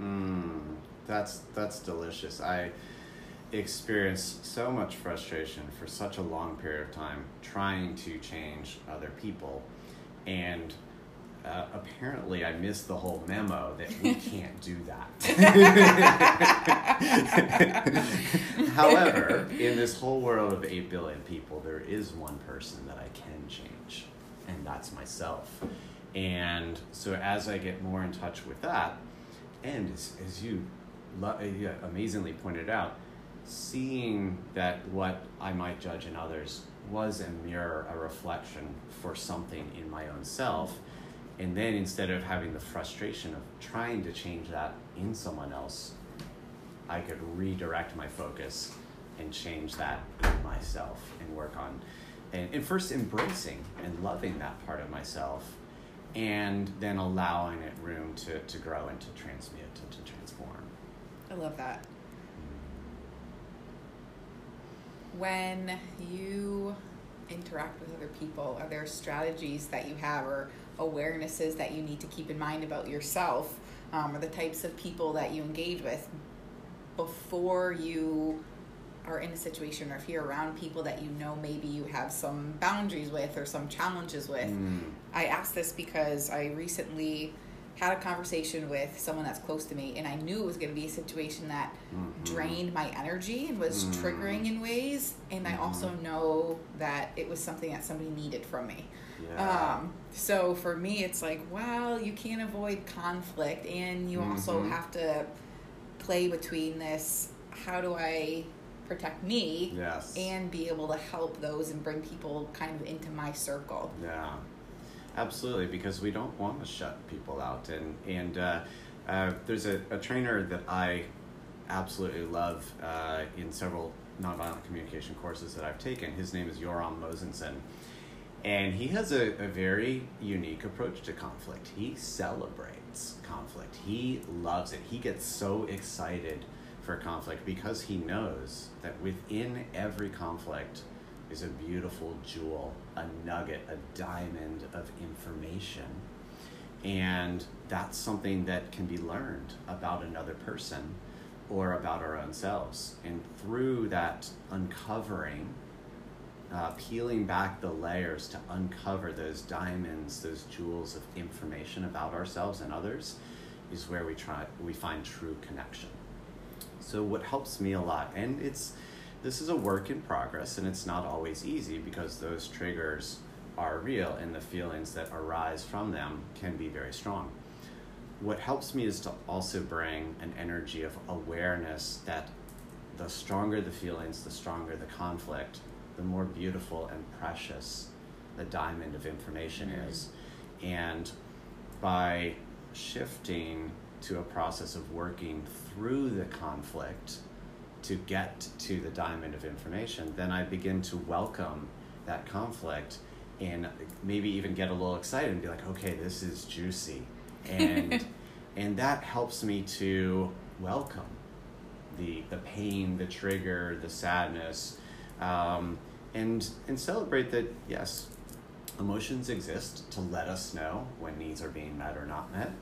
Mm. 0.00 0.60
That's 1.06 1.40
that's 1.54 1.80
delicious. 1.80 2.40
I 2.40 2.70
experienced 3.52 4.44
so 4.44 4.70
much 4.70 4.96
frustration 4.96 5.62
for 5.78 5.86
such 5.86 6.18
a 6.18 6.22
long 6.22 6.56
period 6.56 6.88
of 6.88 6.94
time 6.94 7.24
trying 7.40 7.94
to 7.94 8.18
change 8.18 8.78
other 8.90 9.10
people 9.20 9.62
and 10.26 10.74
uh, 11.44 11.66
apparently 11.72 12.44
I 12.44 12.52
missed 12.52 12.88
the 12.88 12.96
whole 12.96 13.22
memo 13.26 13.74
that 13.78 13.90
we 14.02 14.14
can't 14.30 14.60
do 14.60 14.76
that. 14.86 15.08
However, 18.74 19.48
in 19.58 19.76
this 19.76 19.98
whole 19.98 20.20
world 20.20 20.52
of 20.52 20.64
8 20.64 20.90
billion 20.90 21.20
people, 21.22 21.60
there 21.60 21.80
is 21.80 22.12
one 22.12 22.38
person 22.38 22.86
that 22.86 22.98
I 22.98 23.08
can 23.18 23.48
change, 23.48 24.06
and 24.46 24.66
that's 24.66 24.92
myself. 24.92 25.62
And 26.14 26.78
so 26.92 27.14
as 27.14 27.48
I 27.48 27.58
get 27.58 27.82
more 27.82 28.02
in 28.02 28.12
touch 28.12 28.44
with 28.46 28.60
that, 28.62 28.98
and 29.62 29.92
as, 29.92 30.16
as 30.26 30.42
you 30.42 30.64
lo- 31.20 31.38
amazingly 31.82 32.32
pointed 32.32 32.68
out, 32.68 32.96
seeing 33.44 34.38
that 34.54 34.86
what 34.88 35.24
I 35.40 35.52
might 35.52 35.80
judge 35.80 36.06
in 36.06 36.16
others 36.16 36.62
was 36.90 37.20
a 37.20 37.30
mirror, 37.46 37.86
a 37.92 37.98
reflection 37.98 38.74
for 39.02 39.14
something 39.14 39.70
in 39.78 39.90
my 39.90 40.08
own 40.08 40.24
self 40.24 40.78
and 41.38 41.56
then 41.56 41.74
instead 41.74 42.10
of 42.10 42.22
having 42.22 42.52
the 42.52 42.60
frustration 42.60 43.34
of 43.34 43.40
trying 43.60 44.02
to 44.04 44.12
change 44.12 44.48
that 44.48 44.74
in 44.96 45.14
someone 45.14 45.52
else, 45.52 45.92
I 46.88 47.00
could 47.00 47.18
redirect 47.36 47.94
my 47.96 48.08
focus 48.08 48.72
and 49.18 49.32
change 49.32 49.76
that 49.76 50.00
in 50.22 50.42
myself 50.42 51.00
and 51.20 51.36
work 51.36 51.56
on 51.56 51.80
and, 52.32 52.52
and 52.52 52.64
first 52.64 52.92
embracing 52.92 53.64
and 53.84 54.02
loving 54.02 54.38
that 54.38 54.64
part 54.66 54.80
of 54.80 54.90
myself 54.90 55.54
and 56.14 56.72
then 56.80 56.96
allowing 56.96 57.60
it 57.62 57.72
room 57.82 58.14
to, 58.14 58.38
to 58.40 58.58
grow 58.58 58.88
and 58.88 58.98
to 59.00 59.08
transmute 59.10 59.64
and 59.82 59.90
to 59.90 60.12
transform. 60.12 60.64
I 61.30 61.34
love 61.34 61.56
that. 61.58 61.82
Mm-hmm. 65.12 65.18
When 65.18 65.78
you 66.10 66.74
interact 67.30 67.80
with 67.80 67.94
other 67.94 68.08
people, 68.18 68.58
are 68.60 68.68
there 68.68 68.86
strategies 68.86 69.66
that 69.68 69.86
you 69.88 69.94
have 69.96 70.26
or 70.26 70.50
awarenesses 70.78 71.56
that 71.56 71.72
you 71.72 71.82
need 71.82 72.00
to 72.00 72.06
keep 72.06 72.30
in 72.30 72.38
mind 72.38 72.64
about 72.64 72.88
yourself 72.88 73.58
um, 73.92 74.14
or 74.14 74.18
the 74.18 74.28
types 74.28 74.64
of 74.64 74.76
people 74.76 75.12
that 75.14 75.32
you 75.32 75.42
engage 75.42 75.82
with 75.82 76.08
before 76.96 77.72
you 77.72 78.42
are 79.06 79.20
in 79.20 79.30
a 79.30 79.36
situation 79.36 79.90
or 79.90 79.96
if 79.96 80.08
you're 80.08 80.24
around 80.24 80.58
people 80.58 80.82
that 80.82 81.02
you 81.02 81.08
know 81.10 81.36
maybe 81.36 81.66
you 81.66 81.84
have 81.84 82.12
some 82.12 82.52
boundaries 82.60 83.10
with 83.10 83.36
or 83.36 83.46
some 83.46 83.68
challenges 83.68 84.28
with? 84.28 84.50
Mm. 84.50 84.80
I 85.14 85.26
ask 85.26 85.54
this 85.54 85.72
because 85.72 86.30
I 86.30 86.48
recently 86.48 87.32
had 87.78 87.96
a 87.96 88.00
conversation 88.00 88.68
with 88.68 88.98
someone 88.98 89.24
that's 89.24 89.38
close 89.38 89.64
to 89.66 89.74
me 89.74 89.94
and 89.96 90.06
I 90.06 90.16
knew 90.16 90.40
it 90.42 90.46
was 90.46 90.56
going 90.56 90.70
to 90.70 90.74
be 90.74 90.86
a 90.86 90.90
situation 90.90 91.46
that 91.48 91.72
Mhm. 91.94 92.24
drained 92.24 92.74
my 92.74 92.88
energy 92.90 93.46
and 93.48 93.58
was 93.58 93.84
Mm. 93.84 93.94
triggering 94.02 94.46
in 94.46 94.60
ways 94.60 95.14
and 95.30 95.46
I 95.46 95.56
also 95.56 95.88
Mhm. 95.90 96.02
know 96.02 96.58
that 96.78 97.10
it 97.16 97.28
was 97.28 97.38
something 97.42 97.70
that 97.70 97.84
somebody 97.84 98.10
needed 98.10 98.44
from 98.44 98.66
me. 98.66 98.86
Yeah. 99.22 99.76
Um, 99.76 99.92
so 100.12 100.54
for 100.56 100.76
me 100.76 101.04
it's 101.04 101.22
like, 101.22 101.40
well, 101.52 102.00
you 102.00 102.12
can't 102.12 102.42
avoid 102.42 102.84
conflict 102.86 103.64
and 103.66 104.10
you 104.10 104.20
also 104.22 104.60
Mhm. 104.62 104.70
have 104.70 104.90
to 104.92 105.26
play 106.00 106.28
between 106.28 106.78
this 106.78 107.28
how 107.50 107.80
do 107.80 107.94
I 107.94 108.44
protect 108.88 109.22
me 109.22 109.72
yes. 109.76 110.14
and 110.16 110.50
be 110.50 110.68
able 110.68 110.88
to 110.88 110.96
help 110.96 111.40
those 111.40 111.70
and 111.70 111.82
bring 111.84 112.00
people 112.00 112.48
kind 112.54 112.80
of 112.80 112.86
into 112.86 113.10
my 113.10 113.32
circle. 113.32 113.90
Yeah, 114.02 114.30
absolutely. 115.18 115.66
Because 115.66 116.00
we 116.00 116.10
don't 116.10 116.38
want 116.38 116.60
to 116.60 116.66
shut 116.66 117.06
people 117.08 117.40
out, 117.40 117.68
and 117.68 117.94
and 118.06 118.38
uh, 118.38 118.60
uh, 119.08 119.32
there's 119.46 119.66
a, 119.66 119.80
a 119.90 119.98
trainer 119.98 120.42
that 120.44 120.62
I 120.68 121.04
absolutely 121.68 122.26
love 122.26 122.70
uh, 122.82 123.22
in 123.36 123.52
several 123.52 123.92
nonviolent 124.22 124.64
communication 124.64 125.14
courses 125.16 125.54
that 125.54 125.64
I've 125.64 125.78
taken. 125.78 126.12
His 126.12 126.32
name 126.32 126.48
is 126.48 126.58
Yoram 126.58 127.00
Mosenzon. 127.00 127.54
And 128.44 128.74
he 128.74 128.86
has 128.88 129.12
a, 129.12 129.32
a 129.42 129.48
very 129.48 130.06
unique 130.20 130.64
approach 130.64 131.02
to 131.02 131.12
conflict. 131.12 131.70
He 131.76 131.94
celebrates 131.96 133.16
conflict. 133.22 133.76
He 133.84 134.20
loves 134.42 134.72
it. 134.72 134.80
He 134.88 134.98
gets 134.98 135.24
so 135.24 135.64
excited 135.64 136.44
for 136.82 136.96
conflict 136.96 137.44
because 137.44 137.82
he 137.82 137.96
knows 137.96 138.68
that 138.82 139.00
within 139.02 139.64
every 139.74 140.08
conflict 140.08 140.82
is 141.30 141.42
a 141.42 141.48
beautiful 141.48 142.16
jewel, 142.24 142.74
a 142.98 143.26
nugget, 143.26 143.60
a 143.68 143.76
diamond 143.96 144.64
of 144.72 144.90
information. 145.00 145.86
And 146.84 147.44
that's 147.68 147.98
something 147.98 148.44
that 148.44 148.70
can 148.70 148.86
be 148.86 148.98
learned 148.98 149.54
about 149.66 150.04
another 150.04 150.34
person 150.34 150.94
or 151.50 151.72
about 151.72 152.02
our 152.02 152.18
own 152.18 152.32
selves. 152.32 152.96
And 153.04 153.20
through 153.38 153.88
that 153.88 154.28
uncovering, 154.50 155.48
uh, 156.52 156.70
peeling 156.72 157.24
back 157.24 157.60
the 157.60 157.70
layers 157.70 158.28
to 158.28 158.38
uncover 158.48 159.12
those 159.12 159.42
diamonds, 159.42 160.22
those 160.22 160.44
jewels 160.44 160.96
of 160.96 161.02
information 161.16 161.84
about 161.84 162.14
ourselves 162.14 162.60
and 162.60 162.72
others, 162.72 163.16
is 163.72 163.88
where 163.88 164.04
we 164.04 164.14
try 164.14 164.46
we 164.64 164.72
find 164.72 165.04
true 165.04 165.36
connection. 165.42 165.90
So 166.80 167.02
what 167.02 167.22
helps 167.22 167.60
me 167.60 167.72
a 167.72 167.80
lot, 167.80 168.12
and 168.14 168.40
it's 168.40 168.72
this 169.22 169.40
is 169.40 169.48
a 169.48 169.56
work 169.56 169.90
in 169.90 170.00
progress, 170.02 170.58
and 170.58 170.66
it's 170.66 170.86
not 170.86 171.04
always 171.04 171.44
easy 171.44 171.78
because 171.78 172.18
those 172.18 172.48
triggers 172.48 173.18
are 173.56 173.78
real, 173.78 174.12
and 174.20 174.34
the 174.34 174.40
feelings 174.40 174.94
that 174.94 175.08
arise 175.12 175.64
from 175.64 175.90
them 175.90 176.22
can 176.38 176.56
be 176.56 176.68
very 176.68 176.92
strong. 176.92 177.30
What 178.20 178.38
helps 178.38 178.74
me 178.74 178.84
is 178.84 179.00
to 179.00 179.12
also 179.28 179.60
bring 179.60 180.16
an 180.20 180.32
energy 180.38 180.82
of 180.82 180.96
awareness 181.08 182.00
that 182.06 182.28
the 182.96 183.08
stronger 183.08 183.60
the 183.60 183.70
feelings, 183.70 184.24
the 184.24 184.30
stronger 184.30 184.76
the 184.76 184.86
conflict, 184.86 185.60
the 185.96 186.02
more 186.02 186.24
beautiful 186.24 186.88
and 186.88 187.04
precious 187.18 187.88
the 188.36 188.44
diamond 188.44 188.94
of 188.94 189.06
information 189.06 189.70
Mhm. 189.70 189.88
is. 189.88 190.08
And 190.62 191.10
by 191.80 192.36
shifting 192.72 193.72
to 194.02 194.18
a 194.18 194.22
process 194.22 194.76
of 194.76 194.92
working 194.92 195.44
through 195.44 196.10
the 196.10 196.24
conflict 196.24 197.18
to 197.82 197.96
get 197.96 198.48
to 198.58 198.80
the 198.80 198.90
diamond 198.90 199.34
of 199.34 199.44
information, 199.44 200.12
then 200.16 200.30
I 200.30 200.42
begin 200.42 200.82
to 200.82 200.96
welcome 200.96 201.68
that 202.06 202.26
conflict 202.26 202.98
and 203.40 203.68
maybe 204.02 204.28
even 204.30 204.54
get 204.54 204.68
a 204.68 204.72
little 204.72 204.96
excited 204.96 205.30
and 205.30 205.40
be 205.40 205.48
like, 205.48 205.66
okay, 205.68 205.94
this 205.94 206.22
is 206.22 206.44
juicy. 206.44 207.02
And 207.46 208.04
and 208.56 208.76
that 208.76 209.04
helps 209.04 209.44
me 209.44 209.62
to 209.62 210.32
welcome 210.60 211.06
the 211.98 212.22
the 212.30 212.38
pain, 212.38 212.98
the 212.98 213.06
trigger, 213.06 213.78
the 213.80 213.88
sadness, 213.88 214.78
um, 215.20 215.78
and 216.14 216.48
and 216.66 216.78
celebrate 216.78 217.30
that 217.30 217.52
yes, 217.68 218.08
emotions 218.78 219.28
exist 219.28 219.90
to 219.92 220.00
let 220.00 220.28
us 220.28 220.54
know 220.54 220.86
when 220.98 221.18
needs 221.18 221.42
are 221.42 221.50
being 221.50 221.76
met 221.78 221.96
or 221.96 222.06
not 222.06 222.32
met, 222.32 222.52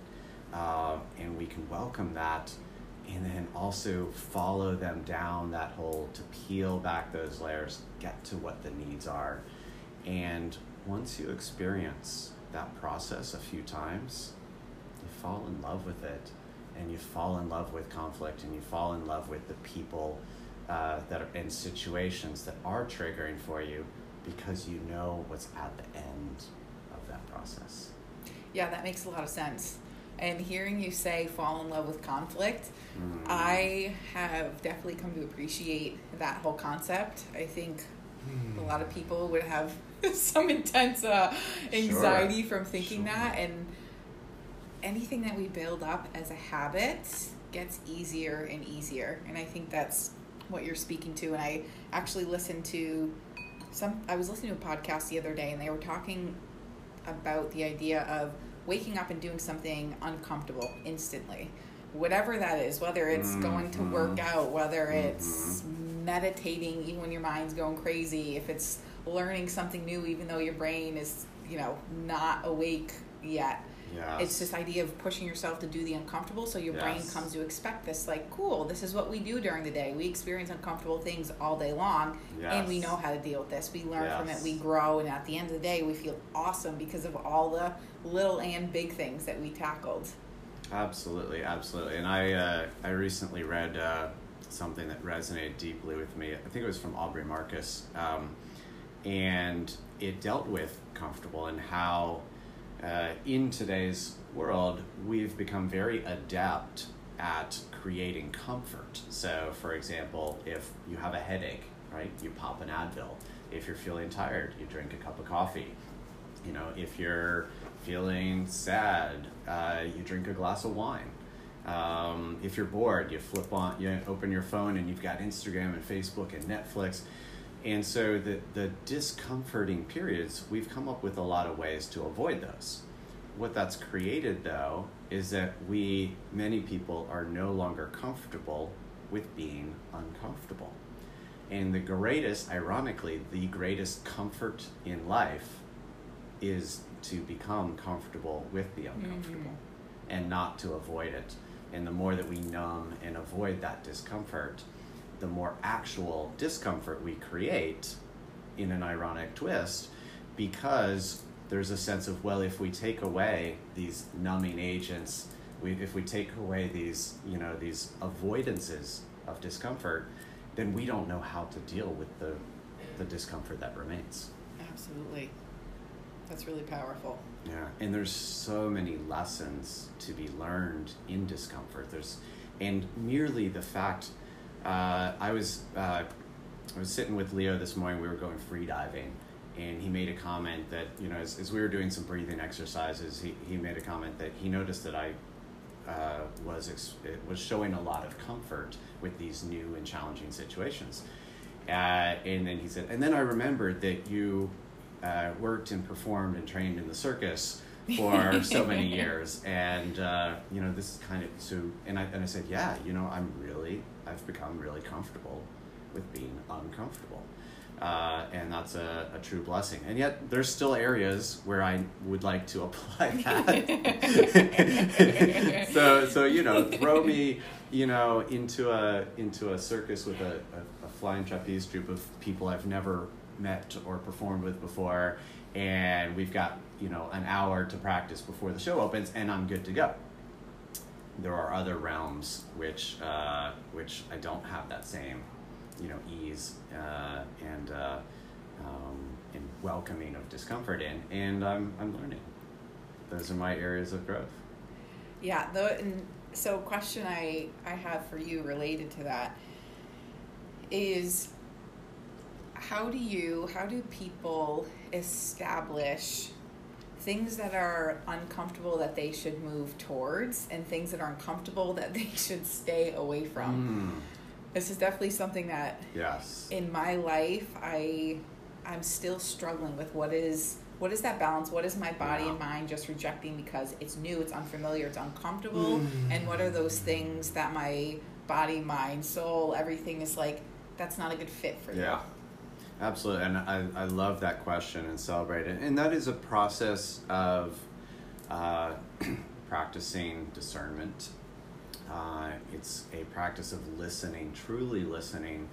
uh, 0.53 0.97
and 1.19 1.37
we 1.39 1.47
can 1.47 1.69
welcome 1.71 2.15
that, 2.15 2.53
and 3.09 3.25
then 3.25 3.49
also 3.55 4.07
follow 4.07 4.75
them 4.75 5.03
down 5.05 5.51
that 5.53 5.71
hole 5.73 6.09
to 6.15 6.23
peel 6.23 6.79
back 6.79 7.13
those 7.13 7.41
layers, 7.41 7.83
get 8.01 8.23
to 8.25 8.37
what 8.37 8.63
the 8.63 8.71
needs 8.71 9.07
are, 9.07 9.41
and 10.07 10.57
once 10.87 11.19
you 11.19 11.31
experience 11.31 12.33
that 12.53 12.75
process 12.81 13.35
a 13.35 13.39
few 13.39 13.63
times, 13.63 14.33
you 15.03 15.09
fall 15.21 15.45
in 15.49 15.61
love 15.61 15.85
with 15.85 16.05
it 16.05 16.31
and 16.79 16.91
you 16.91 16.99
fall 16.99 17.39
in 17.39 17.49
love 17.49 17.73
with 17.73 17.89
conflict 17.89 18.45
and 18.45 18.55
you 18.55 18.61
fall 18.61 18.95
in 18.95 19.07
love 19.07 19.29
with 19.29 19.47
the 19.49 19.55
people 19.55 20.19
uh, 20.69 21.01
that 21.09 21.23
are 21.23 21.29
in 21.35 21.51
situations 21.51 22.45
that 22.45 22.55
are 22.65 22.85
triggering 22.85 23.39
for 23.39 23.63
you 23.63 23.85
because 24.25 24.69
you 24.69 24.81
know 24.89 25.25
what's 25.29 25.49
at 25.57 25.73
the 25.77 25.99
end 25.99 26.45
of 26.93 27.09
that 27.09 27.25
process. 27.31 27.91
Yeah, 28.53 28.71
that 28.71 28.85
makes 28.85 29.05
a 29.05 29.11
lot 29.11 29.23
of 29.23 29.29
sense. 29.29 29.79
And 30.19 30.41
hearing 30.41 30.81
you 30.83 30.91
say 30.91 31.27
fall 31.27 31.61
in 31.63 31.69
love 31.71 31.87
with 31.87 32.03
conflict, 32.03 32.69
Mm. 32.99 33.27
I 33.27 33.93
have 34.15 34.63
definitely 34.63 34.95
come 34.95 35.13
to 35.15 35.21
appreciate 35.21 35.99
that 36.19 36.39
whole 36.39 36.55
concept. 36.55 37.25
I 37.35 37.45
think 37.45 37.83
a 38.59 38.63
lot 38.63 38.81
of 38.81 38.89
people 38.89 39.29
would 39.29 39.43
have 39.43 39.73
some 40.15 40.49
intense 40.49 41.05
uh, 41.05 41.35
anxiety 41.73 42.43
from 42.43 42.65
thinking 42.65 43.05
Sure. 43.05 43.15
that. 43.15 43.39
And 43.39 43.67
anything 44.83 45.23
that 45.23 45.37
we 45.37 45.49
build 45.49 45.83
up 45.83 46.09
as 46.15 46.31
a 46.31 46.35
habit 46.35 47.01
gets 47.53 47.81
easier 47.87 48.49
and 48.51 48.67
easier. 48.67 49.21
And 49.29 49.37
I 49.37 49.45
think 49.45 49.71
that's 49.71 50.11
what 50.49 50.65
you're 50.65 50.75
speaking 50.75 51.15
to. 51.17 51.35
And 51.35 51.43
I 51.43 51.63
actually 51.93 52.25
listened 52.25 52.65
to 52.67 53.13
some, 53.73 54.01
I 54.09 54.17
was 54.17 54.31
listening 54.31 54.57
to 54.57 54.63
a 54.63 54.77
podcast 54.77 55.09
the 55.09 55.19
other 55.19 55.35
day 55.35 55.53
and 55.53 55.61
they 55.61 55.69
were 55.71 55.77
talking 55.77 56.35
about 57.07 57.51
the 57.53 57.65
idea 57.65 58.03
of 58.03 58.33
waking 58.67 58.99
up 58.99 59.11
and 59.11 59.21
doing 59.21 59.39
something 59.39 59.95
uncomfortable 60.03 60.71
instantly. 60.85 61.51
Whatever 61.93 62.37
that 62.39 62.59
is, 62.59 62.81
whether 62.81 63.09
it's 63.09 63.37
going 63.37 63.71
to 63.73 63.83
work 63.85 64.17
Mhm. 64.17 64.21
out, 64.21 64.51
whether 64.51 64.87
it's 64.91 65.63
meditating 66.05 66.85
even 66.85 67.01
when 67.01 67.13
your 67.13 67.21
mind's 67.21 67.55
going 67.55 67.77
crazy, 67.79 68.37
if 68.37 68.49
it's 68.49 68.79
learning 69.07 69.49
something 69.49 69.85
new 69.85 70.05
even 70.07 70.27
though 70.29 70.39
your 70.39 70.55
brain 70.55 70.97
is, 70.97 71.27
you 71.49 71.57
know, 71.59 71.79
not 72.07 72.41
awake 72.45 72.93
yet. 73.23 73.63
Yes. 73.95 74.21
It's 74.21 74.39
this 74.39 74.55
idea 74.55 74.83
of 74.83 74.97
pushing 74.99 75.27
yourself 75.27 75.59
to 75.61 75.67
do 75.67 75.85
the 75.85 75.95
uncomfortable 75.95 76.47
so 76.47 76.59
your 76.59 76.75
brain 76.75 77.03
comes 77.13 77.33
to 77.33 77.41
expect 77.41 77.87
this 77.87 78.07
like, 78.07 78.31
cool, 78.31 78.65
this 78.65 78.83
is 78.83 78.95
what 78.95 79.11
we 79.11 79.19
do 79.19 79.41
during 79.41 79.65
the 79.65 79.71
day. 79.71 79.95
We 79.97 80.07
experience 80.07 80.51
uncomfortable 80.51 80.99
things 80.99 81.33
all 81.41 81.59
day 81.59 81.73
long 81.73 82.19
and 82.43 82.69
we 82.69 82.79
know 82.79 82.97
how 82.97 83.13
to 83.13 83.19
deal 83.19 83.41
with 83.41 83.51
this. 83.51 83.71
We 83.73 83.85
learn 83.85 84.11
from 84.19 84.29
it, 84.29 84.43
we 84.43 84.57
grow, 84.57 84.99
and 84.99 85.09
at 85.09 85.25
the 85.27 85.37
end 85.39 85.49
of 85.49 85.55
the 85.55 85.63
day, 85.63 85.83
we 85.83 85.95
feel 85.95 86.17
awesome 86.35 86.77
because 86.77 87.05
of 87.05 87.17
all 87.17 87.51
the 87.51 87.73
little 88.07 88.41
and 88.41 88.73
big 88.73 88.93
things 88.93 89.25
that 89.27 89.41
we 89.41 89.51
tackled. 89.51 90.09
Absolutely, 90.73 91.43
absolutely. 91.43 91.97
And 91.97 92.07
I 92.07 92.33
uh, 92.33 92.67
I 92.83 92.91
recently 92.91 93.43
read 93.43 93.77
uh, 93.77 94.09
something 94.49 94.89
that 94.89 95.03
resonated 95.05 95.57
deeply 95.59 95.95
with 95.95 96.17
me. 96.17 96.35
I 96.35 96.49
think 96.49 96.65
it 96.65 96.67
was 96.67 96.79
from 96.79 96.97
Aubrey 96.97 97.25
Marcus, 97.25 97.85
um, 97.95 98.31
and 99.05 99.75
it 100.01 100.21
dealt 100.21 100.47
with 100.47 100.79
comfortable 100.95 101.47
and 101.47 101.61
how 101.61 102.23
uh, 102.83 103.11
in 103.25 103.51
today's 103.51 104.17
world 104.35 104.83
we've 105.07 105.37
become 105.37 105.69
very 105.69 106.05
adept 106.05 106.87
at 107.19 107.59
creating 107.83 108.31
comfort. 108.31 109.01
So, 109.09 109.53
for 109.61 109.73
example, 109.73 110.39
if 110.45 110.71
you 110.89 110.97
have 110.97 111.15
a 111.15 111.21
headache, 111.21 111.65
right, 111.91 112.11
you 112.23 112.31
pop 112.31 112.61
an 112.61 112.69
Advil. 112.69 113.15
If 113.51 113.67
you're 113.67 113.77
feeling 113.77 114.11
tired, 114.11 114.55
you 114.61 114.67
drink 114.67 114.93
a 114.93 114.97
cup 114.97 115.19
of 115.19 115.25
coffee. 115.25 115.73
You 116.45 116.53
know, 116.53 116.69
if 116.77 116.99
you're 116.99 117.47
feeling 117.85 118.47
sad, 118.47 119.29
uh, 119.49 119.81
you 119.97 120.03
drink 120.03 120.27
a 120.29 120.33
glass 120.33 120.65
of 120.65 120.77
wine. 120.77 121.11
Um, 121.65 122.39
if 122.43 122.57
you're 122.57 122.67
bored, 122.67 123.11
you 123.11 123.19
flip 123.19 123.53
on, 123.53 123.81
you 123.81 123.99
open 124.07 124.31
your 124.31 124.43
phone, 124.43 124.77
and 124.77 124.89
you've 124.89 125.03
got 125.03 125.19
Instagram 125.19 125.75
and 125.75 125.89
Facebook 125.89 126.33
and 126.35 126.45
Netflix. 126.45 127.03
And 127.67 127.85
so 127.85 128.19
the 128.19 128.39
the 128.55 128.71
discomforting 128.85 129.85
periods, 129.85 130.45
we've 130.51 130.69
come 130.69 130.89
up 130.89 131.03
with 131.03 131.19
a 131.19 131.23
lot 131.23 131.47
of 131.47 131.59
ways 131.59 131.87
to 131.89 132.03
avoid 132.05 132.41
those. 132.41 132.83
what 133.37 133.55
that's 133.55 133.77
created 133.77 134.45
though 134.45 134.87
is 135.11 135.31
that 135.31 135.53
we 135.69 136.17
many 136.33 136.61
people 136.61 137.07
are 137.11 137.25
no 137.25 137.53
longer 137.53 137.87
comfortable 137.93 138.73
with 139.11 139.35
being 139.37 139.75
uncomfortable 139.93 140.73
and 141.51 141.73
the 141.75 141.79
greatest 141.79 142.51
ironically 142.51 143.21
the 143.31 143.47
greatest 143.47 144.05
comfort 144.05 144.65
in 144.85 145.07
life 145.07 145.61
is 146.41 146.81
to 147.03 147.21
become 147.23 147.77
comfortable 147.77 148.47
with 148.53 148.75
the 148.75 148.87
uncomfortable 148.87 149.51
mm-hmm. 149.51 150.11
and 150.11 150.29
not 150.29 150.59
to 150.59 150.73
avoid 150.73 151.15
it 151.15 151.35
and 151.73 151.87
the 151.87 151.91
more 151.91 152.15
that 152.17 152.29
we 152.29 152.39
numb 152.39 152.93
and 153.03 153.17
avoid 153.17 153.61
that 153.61 153.83
discomfort 153.85 154.63
the 155.21 155.27
more 155.27 155.55
actual 155.63 156.33
discomfort 156.37 157.03
we 157.03 157.15
create 157.15 157.95
in 158.59 158.73
an 158.73 158.83
ironic 158.83 159.35
twist 159.35 159.89
because 160.37 161.23
there's 161.49 161.71
a 161.71 161.77
sense 161.77 162.09
of 162.09 162.23
well 162.25 162.41
if 162.41 162.61
we 162.61 162.71
take 162.71 163.03
away 163.03 163.57
these 163.75 164.07
numbing 164.15 164.59
agents 164.59 165.29
we, 165.63 165.73
if 165.73 165.95
we 165.95 166.03
take 166.03 166.35
away 166.37 166.69
these 166.73 167.15
you 167.27 167.39
know 167.39 167.55
these 167.57 167.93
avoidances 168.01 169.01
of 169.27 169.41
discomfort 169.41 170.07
then 170.55 170.73
we 170.73 170.87
don't 170.87 171.07
know 171.07 171.21
how 171.21 171.45
to 171.45 171.59
deal 171.61 171.89
with 171.89 172.19
the 172.19 172.35
the 172.99 173.05
discomfort 173.05 173.61
that 173.61 173.77
remains. 173.77 174.31
Absolutely. 174.73 175.29
That's 176.31 176.47
really 176.47 176.63
powerful. 176.63 177.19
Yeah 177.45 177.67
and 177.81 177.95
there's 177.95 178.13
so 178.13 178.69
many 178.69 178.97
lessons 179.09 179.89
to 180.01 180.13
be 180.13 180.29
learned 180.39 180.93
in 181.09 181.27
discomfort. 181.27 181.91
There's 181.91 182.19
and 182.61 182.87
merely 182.97 183.49
the 183.49 183.63
fact 183.63 184.09
uh, 184.65 185.13
i 185.21 185.33
was 185.33 185.63
uh, 185.77 186.03
i 186.75 186.79
was 186.79 186.91
sitting 186.91 187.17
with 187.17 187.33
leo 187.33 187.59
this 187.59 187.77
morning. 187.77 188.01
We 188.01 188.09
were 188.09 188.15
going 188.15 188.39
free 188.39 188.67
diving 188.67 189.13
and 189.59 189.81
he 189.81 189.89
made 189.89 190.09
a 190.09 190.15
comment 190.15 190.71
that 190.71 190.87
you 191.01 191.09
know 191.09 191.17
as, 191.17 191.39
as 191.39 191.53
we 191.53 191.61
were 191.61 191.69
doing 191.69 191.91
some 191.91 192.05
breathing 192.05 192.41
exercises 192.41 193.21
he, 193.21 193.35
he 193.49 193.57
made 193.57 193.77
a 193.77 193.81
comment 193.81 194.19
that 194.19 194.33
he 194.41 194.49
noticed 194.49 194.85
that 194.85 194.95
i 194.95 195.13
uh, 195.89 196.21
was 196.45 196.69
ex- 196.69 196.95
was 197.29 197.39
showing 197.39 197.73
a 197.75 197.81
lot 197.81 198.05
of 198.05 198.19
comfort 198.19 198.77
with 199.01 199.17
these 199.19 199.45
new 199.45 199.75
and 199.77 199.87
challenging 199.87 200.33
situations. 200.33 201.03
Uh, 201.69 202.17
and 202.25 202.47
then 202.47 202.59
he 202.59 202.69
said 202.69 202.87
and 202.91 203.03
then 203.03 203.13
i 203.13 203.19
remembered 203.19 203.81
that 203.81 204.09
you 204.09 204.49
uh, 205.03 205.31
worked 205.41 205.73
and 205.73 205.87
performed 205.87 206.37
and 206.37 206.47
trained 206.47 206.79
in 206.79 206.87
the 206.87 206.95
circus 206.95 207.61
for 207.97 208.43
so 208.43 208.65
many 208.65 208.87
years 208.87 209.43
and 209.45 209.99
uh, 210.01 210.35
you 210.51 210.61
know 210.61 210.73
this 210.73 210.95
is 210.95 211.01
kind 211.09 211.23
of 211.23 211.31
so 211.39 211.61
and 211.87 211.99
I, 211.99 212.03
and 212.13 212.23
I 212.23 212.27
said 212.27 212.45
yeah 212.49 212.77
you 212.85 212.93
know 212.93 213.09
i'm 213.13 213.33
really 213.39 213.83
i've 214.07 214.27
become 214.27 214.59
really 214.59 214.81
comfortable 214.81 215.43
with 215.95 216.13
being 216.13 216.39
uncomfortable 216.51 217.23
uh, 217.81 218.25
and 218.33 218.51
that's 218.51 218.75
a, 218.75 219.11
a, 219.15 219.19
true 219.19 219.43
blessing. 219.43 219.81
And 219.87 219.99
yet, 219.99 220.31
there's 220.31 220.49
still 220.49 220.75
areas 220.75 221.43
where 221.45 221.63
I 221.63 221.85
would 222.07 222.25
like 222.25 222.47
to 222.49 222.63
apply 222.65 223.11
that. 223.11 223.67
so, 225.75 226.09
so 226.09 226.25
you 226.25 226.43
know, 226.43 226.65
throw 226.65 227.05
me, 227.05 227.41
you 227.71 227.87
know, 227.87 228.21
into 228.21 228.71
a 228.71 229.05
into 229.19 229.53
a 229.53 229.59
circus 229.59 230.07
with 230.07 230.19
a, 230.23 230.41
a, 230.55 230.87
a 230.87 230.89
flying 230.89 231.27
trapeze 231.27 231.67
troupe 231.67 231.91
of 231.91 232.03
people 232.21 232.49
I've 232.49 232.67
never 232.67 233.09
met 233.39 233.77
or 233.85 233.99
performed 233.99 234.43
with 234.43 234.59
before, 234.63 235.19
and 235.57 236.15
we've 236.15 236.33
got 236.33 236.59
you 236.81 236.89
know 236.89 237.09
an 237.13 237.25
hour 237.25 237.65
to 237.65 237.77
practice 237.79 238.21
before 238.21 238.53
the 238.53 238.61
show 238.61 238.81
opens, 238.81 239.11
and 239.15 239.31
I'm 239.31 239.47
good 239.47 239.65
to 239.65 239.73
go. 239.73 239.95
There 241.19 241.35
are 241.35 241.55
other 241.55 241.79
realms 241.79 242.45
which 242.57 242.97
uh, 243.03 243.53
which 243.73 244.03
I 244.13 244.19
don't 244.19 244.45
have 244.45 244.69
that 244.69 244.87
same 244.87 245.23
you 245.83 245.89
know 245.89 245.99
ease 246.09 246.55
uh, 246.75 247.23
and 247.43 247.71
uh, 247.71 247.99
um, 248.65 248.99
and 249.35 249.49
welcoming 249.63 250.15
of 250.15 250.29
discomfort 250.29 250.83
in, 250.83 251.03
and 251.11 251.43
I'm 251.43 251.73
I'm 251.81 251.97
learning. 251.97 252.21
Those 253.11 253.31
are 253.31 253.35
my 253.35 253.57
areas 253.57 253.93
of 253.95 254.07
growth. 254.07 254.29
Yeah, 255.23 255.51
the 255.53 255.79
and 255.79 256.07
so 256.35 256.59
question 256.59 257.07
I 257.07 257.49
I 257.65 257.71
have 257.71 258.05
for 258.07 258.19
you 258.19 258.43
related 258.43 258.91
to 258.93 259.05
that 259.05 259.35
is 260.71 261.29
how 262.61 262.89
do 262.89 262.99
you 262.99 263.49
how 263.55 263.67
do 263.67 263.83
people 263.91 264.67
establish 264.93 266.29
things 267.01 267.37
that 267.37 267.55
are 267.55 268.01
uncomfortable 268.09 268.79
that 268.79 268.97
they 268.97 269.13
should 269.13 269.43
move 269.43 269.77
towards 269.79 270.49
and 270.51 270.67
things 270.67 270.91
that 270.91 271.01
are 271.01 271.11
uncomfortable 271.11 271.73
that 271.75 271.95
they 271.95 272.11
should 272.17 272.47
stay 272.47 272.93
away 272.93 273.25
from? 273.25 274.03
Mm 274.03 274.17
this 274.57 274.71
is 274.71 274.79
definitely 274.79 275.11
something 275.11 275.49
that 275.49 275.83
yes. 275.95 276.49
in 276.51 276.73
my 276.73 276.97
life 276.97 277.47
i 277.61 278.17
i'm 278.65 278.83
still 278.83 279.19
struggling 279.19 279.77
with 279.77 279.95
what 279.95 280.15
is 280.15 280.57
what 280.79 280.93
is 280.93 281.01
that 281.01 281.19
balance? 281.19 281.51
What 281.51 281.65
is 281.65 281.75
my 281.79 281.93
body 281.93 282.25
yeah. 282.25 282.31
and 282.31 282.39
mind 282.39 282.69
just 282.69 282.89
rejecting 282.89 283.35
because 283.35 283.75
it's 283.81 283.97
new 283.97 284.21
it's 284.21 284.33
unfamiliar 284.33 284.87
it's 284.87 284.99
uncomfortable? 284.99 285.81
Mm. 285.81 286.11
and 286.11 286.27
what 286.27 286.41
are 286.41 286.51
those 286.51 286.79
things 286.79 287.31
that 287.31 287.55
my 287.55 287.97
body 288.27 288.61
mind 288.61 289.05
soul 289.05 289.55
everything 289.55 290.03
is 290.03 290.17
like 290.17 290.41
that's 290.77 290.99
not 290.99 291.13
a 291.13 291.17
good 291.17 291.31
fit 291.31 291.59
for 291.61 291.73
yeah 291.73 292.01
absolutely 292.81 293.25
and 293.25 293.39
I, 293.39 293.67
I 293.75 293.85
love 293.85 294.21
that 294.21 294.45
question 294.45 294.85
and 294.87 294.99
celebrate 294.99 295.47
it 295.47 295.61
and 295.61 295.77
that 295.79 295.93
is 295.93 296.09
a 296.09 296.13
process 296.13 297.01
of 297.09 297.59
uh, 298.31 298.73
practicing 299.49 300.31
discernment 300.35 301.11
uh, 301.91 302.31
it's 302.53 302.85
a 302.93 303.05
practice 303.05 303.53
of 303.53 303.79
listening, 303.79 304.33
truly 304.35 304.83
listening 304.83 305.49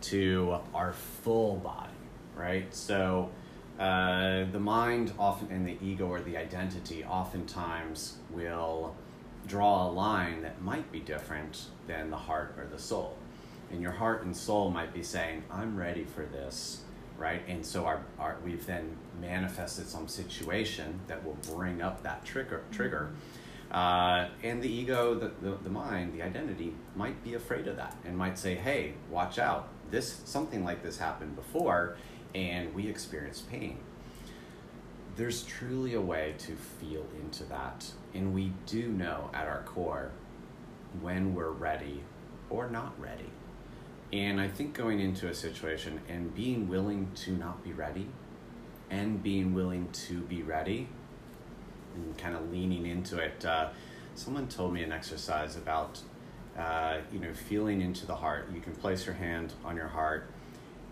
to 0.00 0.56
our 0.74 0.92
full 0.92 1.56
body, 1.56 1.90
right? 2.36 2.72
So 2.74 3.30
uh, 3.78 4.44
the 4.50 4.60
mind 4.60 5.12
often 5.18 5.48
and 5.50 5.66
the 5.66 5.76
ego 5.82 6.06
or 6.06 6.20
the 6.20 6.36
identity 6.36 7.04
oftentimes 7.04 8.16
will 8.30 8.94
draw 9.46 9.88
a 9.88 9.90
line 9.90 10.42
that 10.42 10.60
might 10.62 10.90
be 10.90 11.00
different 11.00 11.66
than 11.86 12.10
the 12.10 12.16
heart 12.16 12.54
or 12.58 12.66
the 12.66 12.78
soul. 12.78 13.16
And 13.70 13.82
your 13.82 13.92
heart 13.92 14.24
and 14.24 14.36
soul 14.36 14.70
might 14.70 14.94
be 14.94 15.02
saying, 15.02 15.44
I'm 15.50 15.76
ready 15.76 16.04
for 16.04 16.24
this, 16.24 16.82
right? 17.18 17.42
And 17.48 17.64
so 17.64 17.84
our, 17.84 18.02
our 18.18 18.38
we've 18.44 18.64
then 18.66 18.96
manifested 19.20 19.88
some 19.88 20.08
situation 20.08 21.00
that 21.06 21.24
will 21.24 21.36
bring 21.54 21.82
up 21.82 22.02
that 22.02 22.24
trigger 22.24 22.62
trigger. 22.70 23.10
Mm-hmm 23.12 23.44
uh, 23.70 24.28
and 24.42 24.62
the 24.62 24.72
ego, 24.72 25.14
the, 25.14 25.30
the, 25.42 25.56
the 25.62 25.68
mind, 25.70 26.14
the 26.14 26.22
identity 26.22 26.72
might 26.96 27.22
be 27.22 27.34
afraid 27.34 27.68
of 27.68 27.76
that 27.76 27.94
and 28.04 28.16
might 28.16 28.38
say, 28.38 28.54
hey, 28.54 28.94
watch 29.10 29.38
out. 29.38 29.68
This 29.90 30.20
something 30.24 30.64
like 30.64 30.82
this 30.82 30.98
happened 30.98 31.36
before 31.36 31.96
and 32.34 32.74
we 32.74 32.88
experienced 32.88 33.48
pain. 33.50 33.78
There's 35.16 35.42
truly 35.42 35.94
a 35.94 36.00
way 36.00 36.34
to 36.38 36.52
feel 36.52 37.04
into 37.20 37.44
that. 37.44 37.90
And 38.14 38.32
we 38.32 38.52
do 38.66 38.88
know 38.88 39.30
at 39.34 39.46
our 39.46 39.62
core 39.64 40.12
when 41.02 41.34
we're 41.34 41.50
ready 41.50 42.02
or 42.48 42.70
not 42.70 42.98
ready. 42.98 43.30
And 44.12 44.40
I 44.40 44.48
think 44.48 44.74
going 44.74 45.00
into 45.00 45.28
a 45.28 45.34
situation 45.34 46.00
and 46.08 46.34
being 46.34 46.68
willing 46.68 47.10
to 47.24 47.32
not 47.32 47.62
be 47.62 47.72
ready 47.72 48.06
and 48.90 49.22
being 49.22 49.52
willing 49.52 49.88
to 49.92 50.20
be 50.22 50.42
ready 50.42 50.88
and 51.94 52.16
kind 52.16 52.34
of 52.34 52.50
leaning 52.50 52.86
into 52.86 53.18
it. 53.18 53.44
Uh, 53.44 53.68
someone 54.14 54.48
told 54.48 54.72
me 54.72 54.82
an 54.82 54.92
exercise 54.92 55.56
about 55.56 56.00
uh, 56.58 56.98
you 57.12 57.20
know 57.20 57.32
feeling 57.32 57.80
into 57.80 58.06
the 58.06 58.16
heart. 58.16 58.48
You 58.52 58.60
can 58.60 58.74
place 58.74 59.06
your 59.06 59.14
hand 59.14 59.52
on 59.64 59.76
your 59.76 59.88
heart, 59.88 60.28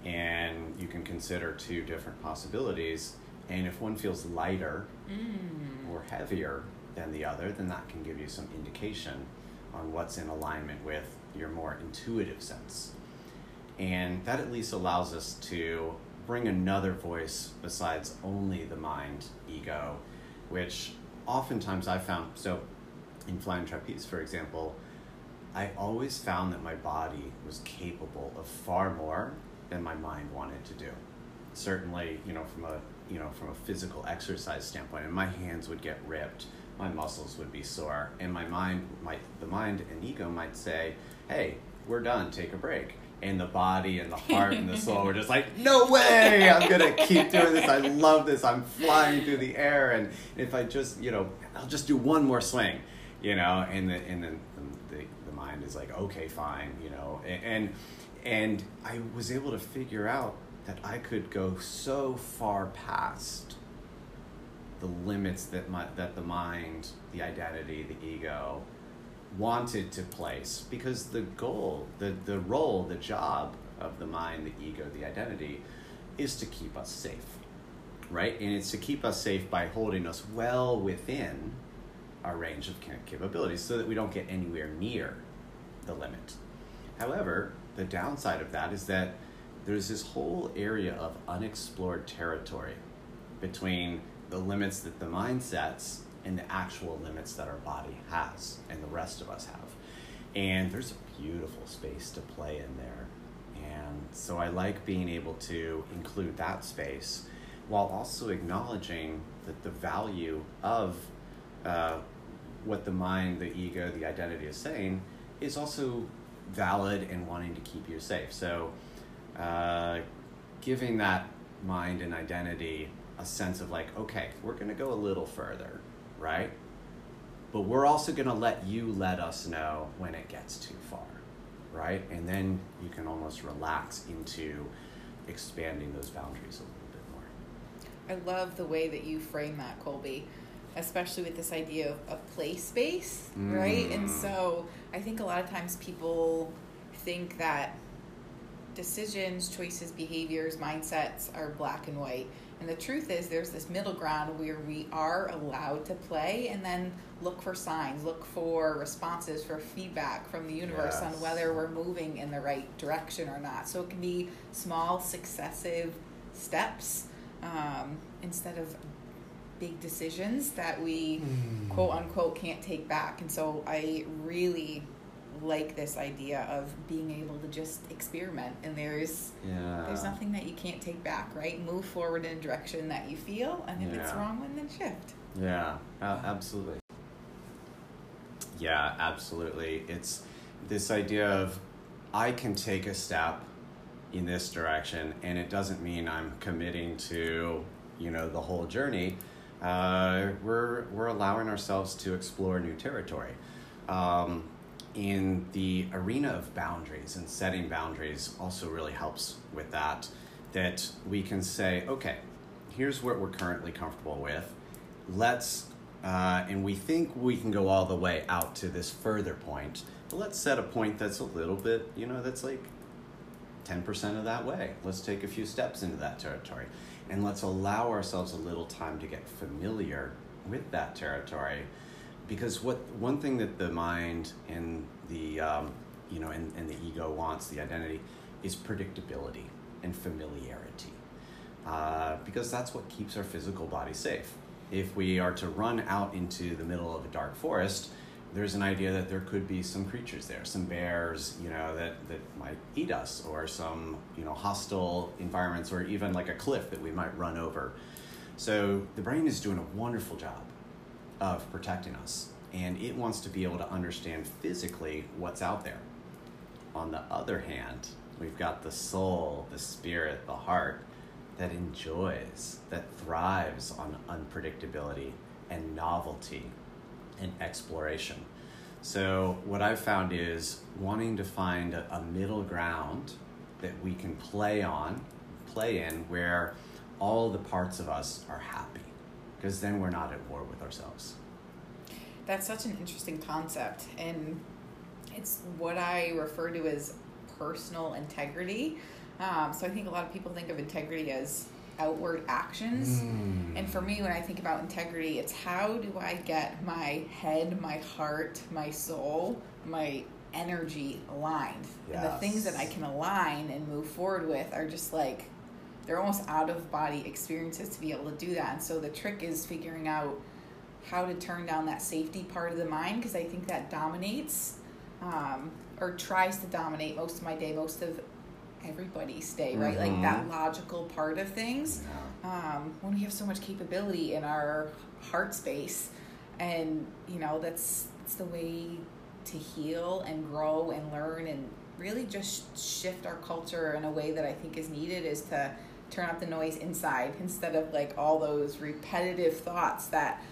and 0.04 0.74
you 0.78 0.86
can 0.86 1.02
consider 1.02 1.52
two 1.52 1.82
different 1.82 2.22
possibilities. 2.22 3.14
And 3.48 3.66
if 3.66 3.80
one 3.80 3.96
feels 3.96 4.26
lighter 4.26 4.86
mm. 5.08 5.90
or 5.90 6.02
heavier 6.10 6.64
than 6.94 7.12
the 7.12 7.24
other, 7.24 7.52
then 7.52 7.68
that 7.68 7.88
can 7.88 8.02
give 8.02 8.18
you 8.18 8.28
some 8.28 8.48
indication 8.56 9.26
on 9.72 9.92
what's 9.92 10.18
in 10.18 10.28
alignment 10.28 10.84
with 10.84 11.16
your 11.38 11.48
more 11.48 11.76
intuitive 11.80 12.42
sense. 12.42 12.92
And 13.78 14.24
that 14.24 14.40
at 14.40 14.50
least 14.50 14.72
allows 14.72 15.14
us 15.14 15.34
to 15.42 15.94
bring 16.26 16.48
another 16.48 16.92
voice 16.92 17.52
besides 17.62 18.14
only 18.24 18.64
the 18.64 18.76
mind, 18.76 19.26
ego, 19.48 19.98
which 20.48 20.92
oftentimes 21.26 21.86
I 21.86 21.98
found 21.98 22.32
so 22.34 22.60
in 23.28 23.38
flying 23.38 23.66
trapeze, 23.66 24.04
for 24.06 24.20
example, 24.20 24.76
I 25.54 25.70
always 25.76 26.18
found 26.18 26.52
that 26.52 26.62
my 26.62 26.74
body 26.74 27.32
was 27.46 27.60
capable 27.64 28.32
of 28.36 28.46
far 28.46 28.94
more 28.94 29.32
than 29.70 29.82
my 29.82 29.94
mind 29.94 30.30
wanted 30.32 30.64
to 30.66 30.74
do. 30.74 30.90
Certainly, 31.54 32.20
you 32.26 32.32
know, 32.32 32.44
from 32.44 32.64
a 32.64 32.80
you 33.10 33.18
know 33.18 33.30
from 33.30 33.50
a 33.50 33.54
physical 33.54 34.04
exercise 34.06 34.64
standpoint, 34.64 35.04
and 35.04 35.12
my 35.14 35.26
hands 35.26 35.68
would 35.68 35.80
get 35.80 35.98
ripped, 36.06 36.46
my 36.78 36.88
muscles 36.88 37.38
would 37.38 37.50
be 37.50 37.62
sore, 37.62 38.10
and 38.20 38.32
my 38.32 38.46
mind 38.46 38.86
might 39.02 39.20
the 39.40 39.46
mind 39.46 39.82
and 39.90 40.04
ego 40.04 40.28
might 40.28 40.56
say, 40.56 40.94
"Hey, 41.28 41.58
we're 41.88 42.00
done. 42.00 42.30
Take 42.30 42.52
a 42.52 42.58
break." 42.58 42.94
And 43.22 43.40
the 43.40 43.46
body 43.46 43.98
and 43.98 44.12
the 44.12 44.16
heart 44.16 44.52
and 44.54 44.68
the 44.68 44.76
soul 44.76 45.04
were 45.04 45.14
just 45.14 45.28
like, 45.28 45.56
no 45.58 45.86
way, 45.86 46.48
I'm 46.50 46.68
gonna 46.68 46.92
keep 46.92 47.30
doing 47.30 47.52
this. 47.54 47.68
I 47.68 47.78
love 47.78 48.26
this. 48.26 48.44
I'm 48.44 48.62
flying 48.62 49.24
through 49.24 49.38
the 49.38 49.56
air, 49.56 49.92
and 49.92 50.10
if 50.36 50.54
I 50.54 50.64
just, 50.64 51.02
you 51.02 51.10
know, 51.10 51.30
I'll 51.54 51.66
just 51.66 51.86
do 51.86 51.96
one 51.96 52.24
more 52.24 52.40
swing, 52.40 52.80
you 53.22 53.34
know, 53.34 53.66
and 53.70 53.88
the 53.88 53.94
and 53.94 54.22
then 54.22 54.40
the, 54.90 54.96
the, 54.96 55.04
the 55.26 55.32
mind 55.32 55.64
is 55.64 55.74
like, 55.74 55.96
okay, 55.98 56.28
fine, 56.28 56.76
you 56.82 56.90
know, 56.90 57.20
and 57.26 57.70
and 58.24 58.62
I 58.84 59.00
was 59.14 59.30
able 59.30 59.52
to 59.52 59.58
figure 59.58 60.06
out 60.08 60.36
that 60.66 60.78
I 60.82 60.98
could 60.98 61.30
go 61.30 61.58
so 61.58 62.14
far 62.16 62.66
past 62.66 63.54
the 64.80 64.86
limits 64.86 65.44
that 65.46 65.70
my, 65.70 65.86
that 65.96 66.14
the 66.14 66.20
mind, 66.22 66.88
the 67.12 67.22
identity, 67.22 67.84
the 67.84 68.06
ego 68.06 68.62
wanted 69.38 69.92
to 69.92 70.02
place 70.02 70.64
because 70.70 71.06
the 71.06 71.22
goal, 71.22 71.86
the, 71.98 72.14
the 72.24 72.38
role, 72.40 72.84
the 72.84 72.94
job 72.96 73.56
of 73.80 73.98
the 73.98 74.06
mind, 74.06 74.46
the 74.46 74.64
ego, 74.64 74.86
the 74.94 75.04
identity 75.04 75.62
is 76.18 76.36
to 76.36 76.46
keep 76.46 76.76
us 76.76 76.90
safe, 76.90 77.38
right? 78.10 78.40
And 78.40 78.52
it's 78.52 78.70
to 78.70 78.78
keep 78.78 79.04
us 79.04 79.20
safe 79.20 79.50
by 79.50 79.66
holding 79.66 80.06
us 80.06 80.24
well 80.34 80.78
within 80.80 81.52
our 82.24 82.36
range 82.36 82.68
of 82.68 82.74
capabilities 83.06 83.60
so 83.60 83.78
that 83.78 83.86
we 83.86 83.94
don't 83.94 84.12
get 84.12 84.26
anywhere 84.28 84.68
near 84.68 85.16
the 85.84 85.94
limit. 85.94 86.34
However, 86.98 87.52
the 87.76 87.84
downside 87.84 88.40
of 88.40 88.52
that 88.52 88.72
is 88.72 88.86
that 88.86 89.14
there's 89.66 89.88
this 89.88 90.02
whole 90.02 90.50
area 90.56 90.94
of 90.94 91.16
unexplored 91.28 92.06
territory 92.06 92.74
between 93.40 94.00
the 94.30 94.38
limits 94.38 94.80
that 94.80 94.98
the 94.98 95.06
mind 95.06 95.42
sets 95.42 96.02
and 96.26 96.36
the 96.36 96.52
actual 96.52 96.98
limits 97.02 97.34
that 97.34 97.46
our 97.46 97.58
body 97.58 97.96
has 98.10 98.58
and 98.68 98.82
the 98.82 98.88
rest 98.88 99.20
of 99.20 99.30
us 99.30 99.46
have. 99.46 99.70
And 100.34 100.70
there's 100.70 100.92
a 100.92 101.22
beautiful 101.22 101.66
space 101.66 102.10
to 102.10 102.20
play 102.20 102.58
in 102.58 102.76
there. 102.76 103.06
And 103.54 104.02
so 104.10 104.36
I 104.36 104.48
like 104.48 104.84
being 104.84 105.08
able 105.08 105.34
to 105.34 105.84
include 105.94 106.36
that 106.36 106.64
space 106.64 107.26
while 107.68 107.86
also 107.86 108.28
acknowledging 108.28 109.22
that 109.46 109.62
the 109.62 109.70
value 109.70 110.44
of 110.62 110.96
uh, 111.64 111.98
what 112.64 112.84
the 112.84 112.90
mind, 112.90 113.40
the 113.40 113.56
ego, 113.56 113.90
the 113.90 114.04
identity 114.04 114.46
is 114.46 114.56
saying 114.56 115.00
is 115.40 115.56
also 115.56 116.06
valid 116.50 117.08
and 117.10 117.26
wanting 117.26 117.54
to 117.54 117.60
keep 117.62 117.88
you 117.88 118.00
safe. 118.00 118.32
So, 118.32 118.72
uh, 119.38 120.00
giving 120.60 120.96
that 120.98 121.28
mind 121.64 122.02
and 122.02 122.12
identity 122.12 122.88
a 123.18 123.24
sense 123.24 123.60
of 123.60 123.70
like, 123.70 123.86
okay, 123.98 124.30
we're 124.42 124.54
going 124.54 124.68
to 124.68 124.74
go 124.74 124.92
a 124.92 124.94
little 124.94 125.26
further, 125.26 125.80
right? 126.18 126.50
But 127.52 127.62
we're 127.62 127.86
also 127.86 128.12
going 128.12 128.28
to 128.28 128.34
let 128.34 128.66
you 128.66 128.92
let 128.92 129.20
us 129.20 129.46
know 129.46 129.88
when 129.98 130.14
it 130.14 130.28
gets 130.28 130.58
too 130.58 130.76
far, 130.90 131.06
right? 131.72 132.02
And 132.10 132.28
then 132.28 132.60
you 132.82 132.88
can 132.88 133.06
almost 133.06 133.42
relax 133.42 134.04
into 134.08 134.66
expanding 135.28 135.92
those 135.94 136.10
boundaries 136.10 136.60
a 136.60 136.64
little 136.64 136.88
bit 136.92 137.02
more. 137.12 138.36
I 138.36 138.38
love 138.38 138.56
the 138.56 138.66
way 138.66 138.88
that 138.88 139.04
you 139.04 139.20
frame 139.20 139.56
that, 139.58 139.80
Colby 139.80 140.26
especially 140.76 141.22
with 141.22 141.36
this 141.36 141.52
idea 141.52 141.90
of, 141.90 141.98
of 142.08 142.34
play 142.34 142.54
space, 142.54 143.30
mm. 143.36 143.56
right? 143.56 143.90
And 143.90 144.08
mm. 144.08 144.20
so 144.20 144.66
I 144.92 145.00
think 145.00 145.20
a 145.20 145.24
lot 145.24 145.42
of 145.42 145.50
times 145.50 145.76
people 145.76 146.52
think 146.92 147.38
that 147.38 147.76
decisions, 148.74 149.48
choices, 149.48 149.90
behaviors, 149.90 150.56
mindsets 150.56 151.34
are 151.34 151.50
black 151.50 151.88
and 151.88 151.98
white. 151.98 152.26
And 152.60 152.68
the 152.68 152.74
truth 152.74 153.10
is, 153.10 153.28
there's 153.28 153.50
this 153.50 153.68
middle 153.68 153.92
ground 153.92 154.38
where 154.38 154.58
we 154.60 154.86
are 154.90 155.28
allowed 155.28 155.84
to 155.86 155.94
play 155.94 156.48
and 156.48 156.64
then 156.64 156.92
look 157.20 157.42
for 157.42 157.54
signs, 157.54 158.02
look 158.02 158.24
for 158.24 158.78
responses, 158.78 159.44
for 159.44 159.58
feedback 159.58 160.28
from 160.30 160.46
the 160.46 160.54
universe 160.54 160.98
yes. 161.00 161.14
on 161.14 161.20
whether 161.20 161.52
we're 161.52 161.68
moving 161.68 162.16
in 162.16 162.30
the 162.30 162.40
right 162.40 162.66
direction 162.78 163.28
or 163.28 163.38
not. 163.38 163.68
So 163.68 163.82
it 163.82 163.90
can 163.90 164.00
be 164.00 164.28
small, 164.52 165.00
successive 165.00 165.94
steps 166.32 167.08
um, 167.42 167.98
instead 168.22 168.58
of 168.58 168.74
big 169.58 169.78
decisions 169.80 170.50
that 170.50 170.82
we 170.82 171.18
mm. 171.18 171.68
quote 171.70 171.90
unquote 171.90 172.36
can't 172.36 172.62
take 172.62 172.88
back. 172.88 173.20
And 173.20 173.30
so 173.30 173.62
I 173.66 174.04
really 174.22 174.82
like 175.42 175.76
this 175.76 175.96
idea 175.96 176.46
of 176.50 176.72
being 176.88 177.10
able 177.10 177.38
to 177.38 177.48
just 177.48 177.80
experiment 177.90 178.54
and 178.62 178.76
there's 178.76 179.32
yeah. 179.46 179.84
there's 179.86 180.02
nothing 180.02 180.32
that 180.32 180.44
you 180.44 180.54
can't 180.54 180.80
take 180.80 181.02
back 181.02 181.30
right 181.34 181.64
move 181.64 181.84
forward 181.84 182.24
in 182.24 182.38
a 182.38 182.40
direction 182.40 182.88
that 182.88 183.10
you 183.10 183.16
feel 183.16 183.64
and 183.68 183.82
if 183.82 183.92
yeah. 183.92 184.02
it's 184.02 184.12
wrong 184.14 184.44
then 184.56 184.68
shift 184.68 185.14
yeah 185.40 185.76
uh, 186.02 186.20
absolutely 186.24 186.78
yeah 188.58 188.94
absolutely 188.98 189.84
it's 189.88 190.22
this 190.68 190.90
idea 190.90 191.28
of 191.28 191.58
i 192.14 192.32
can 192.32 192.54
take 192.54 192.86
a 192.86 192.94
step 192.94 193.42
in 194.12 194.24
this 194.24 194.50
direction 194.50 195.12
and 195.22 195.36
it 195.38 195.50
doesn't 195.50 195.82
mean 195.82 196.08
i'm 196.08 196.32
committing 196.40 196.96
to 196.96 197.64
you 197.98 198.10
know 198.10 198.28
the 198.28 198.40
whole 198.40 198.66
journey 198.66 199.16
uh, 199.62 200.28
we're, 200.42 200.84
we're 200.92 201.06
allowing 201.06 201.48
ourselves 201.48 201.94
to 201.94 202.14
explore 202.14 202.60
new 202.60 202.74
territory. 202.74 203.32
Um, 203.88 204.44
in 204.96 205.46
the 205.52 205.86
arena 205.92 206.30
of 206.30 206.54
boundaries 206.54 207.16
and 207.16 207.28
setting 207.28 207.68
boundaries 207.68 208.34
also 208.40 208.68
really 208.68 208.92
helps 208.92 209.36
with 209.54 209.70
that. 209.70 210.08
That 210.52 210.88
we 211.08 211.22
can 211.22 211.42
say, 211.42 211.84
okay, 211.86 212.16
here's 212.76 213.02
what 213.02 213.20
we're 213.20 213.30
currently 213.30 213.72
comfortable 213.72 214.16
with. 214.16 214.52
Let's, 215.08 215.66
uh, 216.02 216.44
and 216.48 216.64
we 216.64 216.74
think 216.74 217.12
we 217.14 217.36
can 217.36 217.50
go 217.50 217.68
all 217.68 217.84
the 217.84 217.96
way 217.96 218.24
out 218.28 218.56
to 218.56 218.68
this 218.68 218.90
further 218.90 219.34
point, 219.34 219.82
but 220.08 220.16
let's 220.16 220.38
set 220.38 220.58
a 220.58 220.62
point 220.62 220.98
that's 220.98 221.18
a 221.18 221.24
little 221.24 221.56
bit, 221.56 221.90
you 221.94 222.06
know, 222.06 222.22
that's 222.22 222.42
like 222.42 222.62
10% 223.66 224.18
of 224.18 224.24
that 224.24 224.46
way. 224.46 224.74
Let's 224.82 225.00
take 225.00 225.24
a 225.24 225.28
few 225.28 225.44
steps 225.44 225.82
into 225.82 225.96
that 225.96 226.18
territory 226.18 226.66
and 227.10 227.22
let's 227.22 227.42
allow 227.42 227.90
ourselves 227.90 228.32
a 228.32 228.36
little 228.36 228.66
time 228.66 228.98
to 229.00 229.06
get 229.06 229.28
familiar 229.28 230.12
with 230.48 230.70
that 230.70 230.94
territory 230.96 231.62
because 232.28 232.62
what 232.62 232.78
one 232.98 233.20
thing 233.20 233.36
that 233.38 233.58
the 233.58 233.70
mind 233.70 234.32
and 234.48 234.84
the 235.08 235.40
um, 235.40 235.72
you 236.10 236.20
know 236.20 236.30
and, 236.30 236.52
and 236.56 236.68
the 236.68 236.76
ego 236.84 237.10
wants 237.10 237.48
the 237.48 237.60
identity 237.60 238.00
is 238.42 238.54
predictability 238.54 239.44
and 239.82 239.94
familiarity 239.94 240.92
uh, 241.66 242.16
because 242.24 242.50
that's 242.50 242.74
what 242.74 242.88
keeps 242.88 243.16
our 243.16 243.24
physical 243.24 243.66
body 243.66 243.92
safe 243.92 244.34
if 244.70 244.94
we 244.96 245.20
are 245.20 245.32
to 245.32 245.48
run 245.48 245.80
out 245.88 246.12
into 246.14 246.56
the 246.56 246.64
middle 246.64 246.96
of 246.96 247.04
a 247.04 247.08
dark 247.08 247.36
forest 247.36 247.90
there's 248.34 248.54
an 248.54 248.62
idea 248.62 248.92
that 248.92 249.08
there 249.08 249.20
could 249.20 249.48
be 249.48 249.62
some 249.62 249.86
creatures 249.86 250.26
there, 250.26 250.44
some 250.44 250.64
bears, 250.66 251.38
you 251.42 251.48
know, 251.48 251.74
that, 251.74 251.94
that 252.08 252.20
might 252.38 252.58
eat 252.74 252.92
us, 252.92 253.24
or 253.26 253.46
some, 253.46 253.96
you 254.14 254.24
know, 254.24 254.34
hostile 254.34 255.10
environments, 255.18 255.72
or 255.72 255.82
even 255.84 256.12
like 256.12 256.28
a 256.28 256.34
cliff 256.34 256.68
that 256.68 256.82
we 256.82 256.90
might 256.90 257.16
run 257.16 257.38
over. 257.38 257.72
So 258.36 258.86
the 258.94 259.00
brain 259.00 259.26
is 259.26 259.40
doing 259.40 259.56
a 259.56 259.76
wonderful 259.76 260.16
job 260.16 260.42
of 261.20 261.50
protecting 261.50 261.94
us, 261.96 262.30
and 262.52 262.80
it 262.80 262.96
wants 262.96 263.20
to 263.20 263.28
be 263.28 263.44
able 263.44 263.58
to 263.58 263.70
understand 263.70 264.26
physically 264.26 265.04
what's 265.16 265.42
out 265.42 265.64
there. 265.64 265.80
On 266.74 266.90
the 266.90 267.02
other 267.10 267.40
hand, 267.40 267.88
we've 268.20 268.36
got 268.36 268.62
the 268.62 268.70
soul, 268.70 269.46
the 269.50 269.58
spirit, 269.58 270.26
the 270.26 270.34
heart 270.34 270.82
that 271.38 271.50
enjoys, 271.52 272.60
that 272.70 272.84
thrives 272.98 273.72
on 273.72 273.96
unpredictability 274.08 275.12
and 275.50 275.74
novelty 275.76 276.50
and 277.20 277.32
exploration. 277.40 278.24
So, 278.82 279.38
what 279.44 279.62
I've 279.62 279.80
found 279.80 280.12
is 280.12 280.60
wanting 280.78 281.16
to 281.16 281.24
find 281.24 281.74
a, 281.74 282.02
middle 282.12 282.42
ground 282.42 283.14
that 283.60 283.72
we 283.82 283.94
can 283.94 284.14
play 284.16 284.62
on, 284.62 285.04
play 285.46 285.82
in, 285.82 286.04
where 286.08 286.54
all 287.00 287.30
the 287.30 287.38
parts 287.38 287.80
of 287.80 287.88
us 287.88 288.24
are 288.28 288.38
happy, 288.38 288.85
because 289.36 289.60
then 289.60 289.80
we're 289.80 289.90
not 289.90 290.12
at 290.12 290.20
war 290.28 290.42
with 290.44 290.62
ourselves. 290.62 291.14
That's 292.26 292.46
such 292.46 292.64
an 292.64 292.76
interesting 292.80 293.18
concept, 293.18 293.84
and 293.98 294.40
it's 295.14 295.40
what 295.58 295.78
I 295.78 296.12
refer 296.16 296.50
to 296.50 296.66
as 296.66 296.94
personal 297.38 297.94
integrity. 297.94 298.78
Um, 299.20 299.52
so 299.52 299.66
I 299.66 299.70
think 299.70 299.86
a 299.86 299.90
lot 299.90 300.04
of 300.04 300.12
people 300.12 300.32
think 300.32 300.48
of 300.48 300.58
integrity 300.58 301.10
as 301.10 301.46
outward 301.78 302.22
actions. 302.28 303.00
Mm. 303.00 303.56
And 303.56 303.70
for 303.70 303.80
me, 303.80 304.02
when 304.02 304.12
I 304.12 304.20
think 304.20 304.38
about 304.38 304.60
integrity, 304.60 305.18
it's 305.18 305.32
how 305.32 305.74
do 305.74 305.92
I 305.98 306.14
get 306.14 306.64
my 306.64 307.04
head, 307.10 307.60
my 307.60 307.78
heart, 307.96 308.40
my 308.50 308.70
soul, 308.70 309.40
my 309.64 310.04
energy 310.34 311.00
aligned? 311.10 311.66
Yes. 311.88 311.96
And 311.96 312.04
the 312.04 312.18
things 312.18 312.44
that 312.44 312.56
I 312.56 312.66
can 312.66 312.84
align 312.84 313.50
and 313.50 313.66
move 313.68 313.86
forward 313.86 314.28
with 314.28 314.52
are 314.52 314.68
just 314.68 314.92
like, 314.92 315.30
they're 315.86 316.00
almost 316.00 316.28
out 316.28 316.50
of 316.50 316.70
body 316.70 317.02
experiences 317.06 317.68
to 317.70 317.80
be 317.80 317.92
able 317.92 318.10
to 318.10 318.16
do 318.16 318.34
that. 318.34 318.54
And 318.54 318.62
so 318.62 318.80
the 318.80 318.88
trick 318.88 319.22
is 319.22 319.46
figuring 319.46 319.88
out 319.88 320.20
how 320.90 321.04
to 321.04 321.14
turn 321.14 321.46
down 321.46 321.66
that 321.66 321.82
safety 321.82 322.24
part 322.24 322.52
of 322.52 322.58
the 322.58 322.64
mind 322.64 322.96
because 322.96 323.16
I 323.16 323.24
think 323.24 323.46
that 323.48 323.70
dominates 323.70 324.58
um, 325.02 325.50
or 325.80 325.92
tries 325.92 326.38
to 326.38 326.46
dominate 326.46 326.96
most 326.96 327.18
of 327.18 327.22
my 327.22 327.34
day, 327.34 327.52
most 327.52 327.82
of 327.82 328.00
everybody's 328.64 329.32
day, 329.34 329.56
right? 329.56 329.76
Mm-hmm. 329.76 329.92
Like 329.92 330.02
that 330.02 330.20
mm-hmm. 330.22 330.30
logical 330.30 330.84
part 330.84 331.18
of 331.18 331.28
things. 331.28 331.82
Yeah. 332.22 332.54
Um, 332.56 332.74
when 332.80 332.94
we 332.94 333.00
have 333.00 333.12
so 333.12 333.26
much 333.26 333.40
capability 333.40 334.14
in 334.14 334.24
our 334.24 334.68
heart 335.10 335.34
space, 335.34 335.90
and 336.38 336.86
you 337.08 337.18
know 337.18 337.38
that's 337.38 337.86
that's 337.98 338.14
the 338.16 338.24
way 338.24 338.78
to 339.26 339.38
heal 339.38 340.04
and 340.06 340.28
grow 340.28 340.70
and 340.70 340.92
learn 340.92 341.26
and 341.26 341.48
really 341.78 342.04
just 342.04 342.56
shift 342.56 343.06
our 343.06 343.16
culture 343.16 343.74
in 343.74 343.84
a 343.84 343.90
way 343.90 344.12
that 344.12 344.24
I 344.24 344.32
think 344.32 344.56
is 344.56 344.68
needed 344.68 345.04
is 345.04 345.22
to 345.22 345.50
turn 345.90 346.08
up 346.08 346.20
the 346.20 346.26
noise 346.26 346.56
inside 346.56 347.14
instead 347.20 347.54
of 347.54 347.72
like 347.72 347.94
all 347.96 348.18
those 348.18 348.58
repetitive 348.58 349.36
thoughts 349.36 349.86
that 349.88 350.22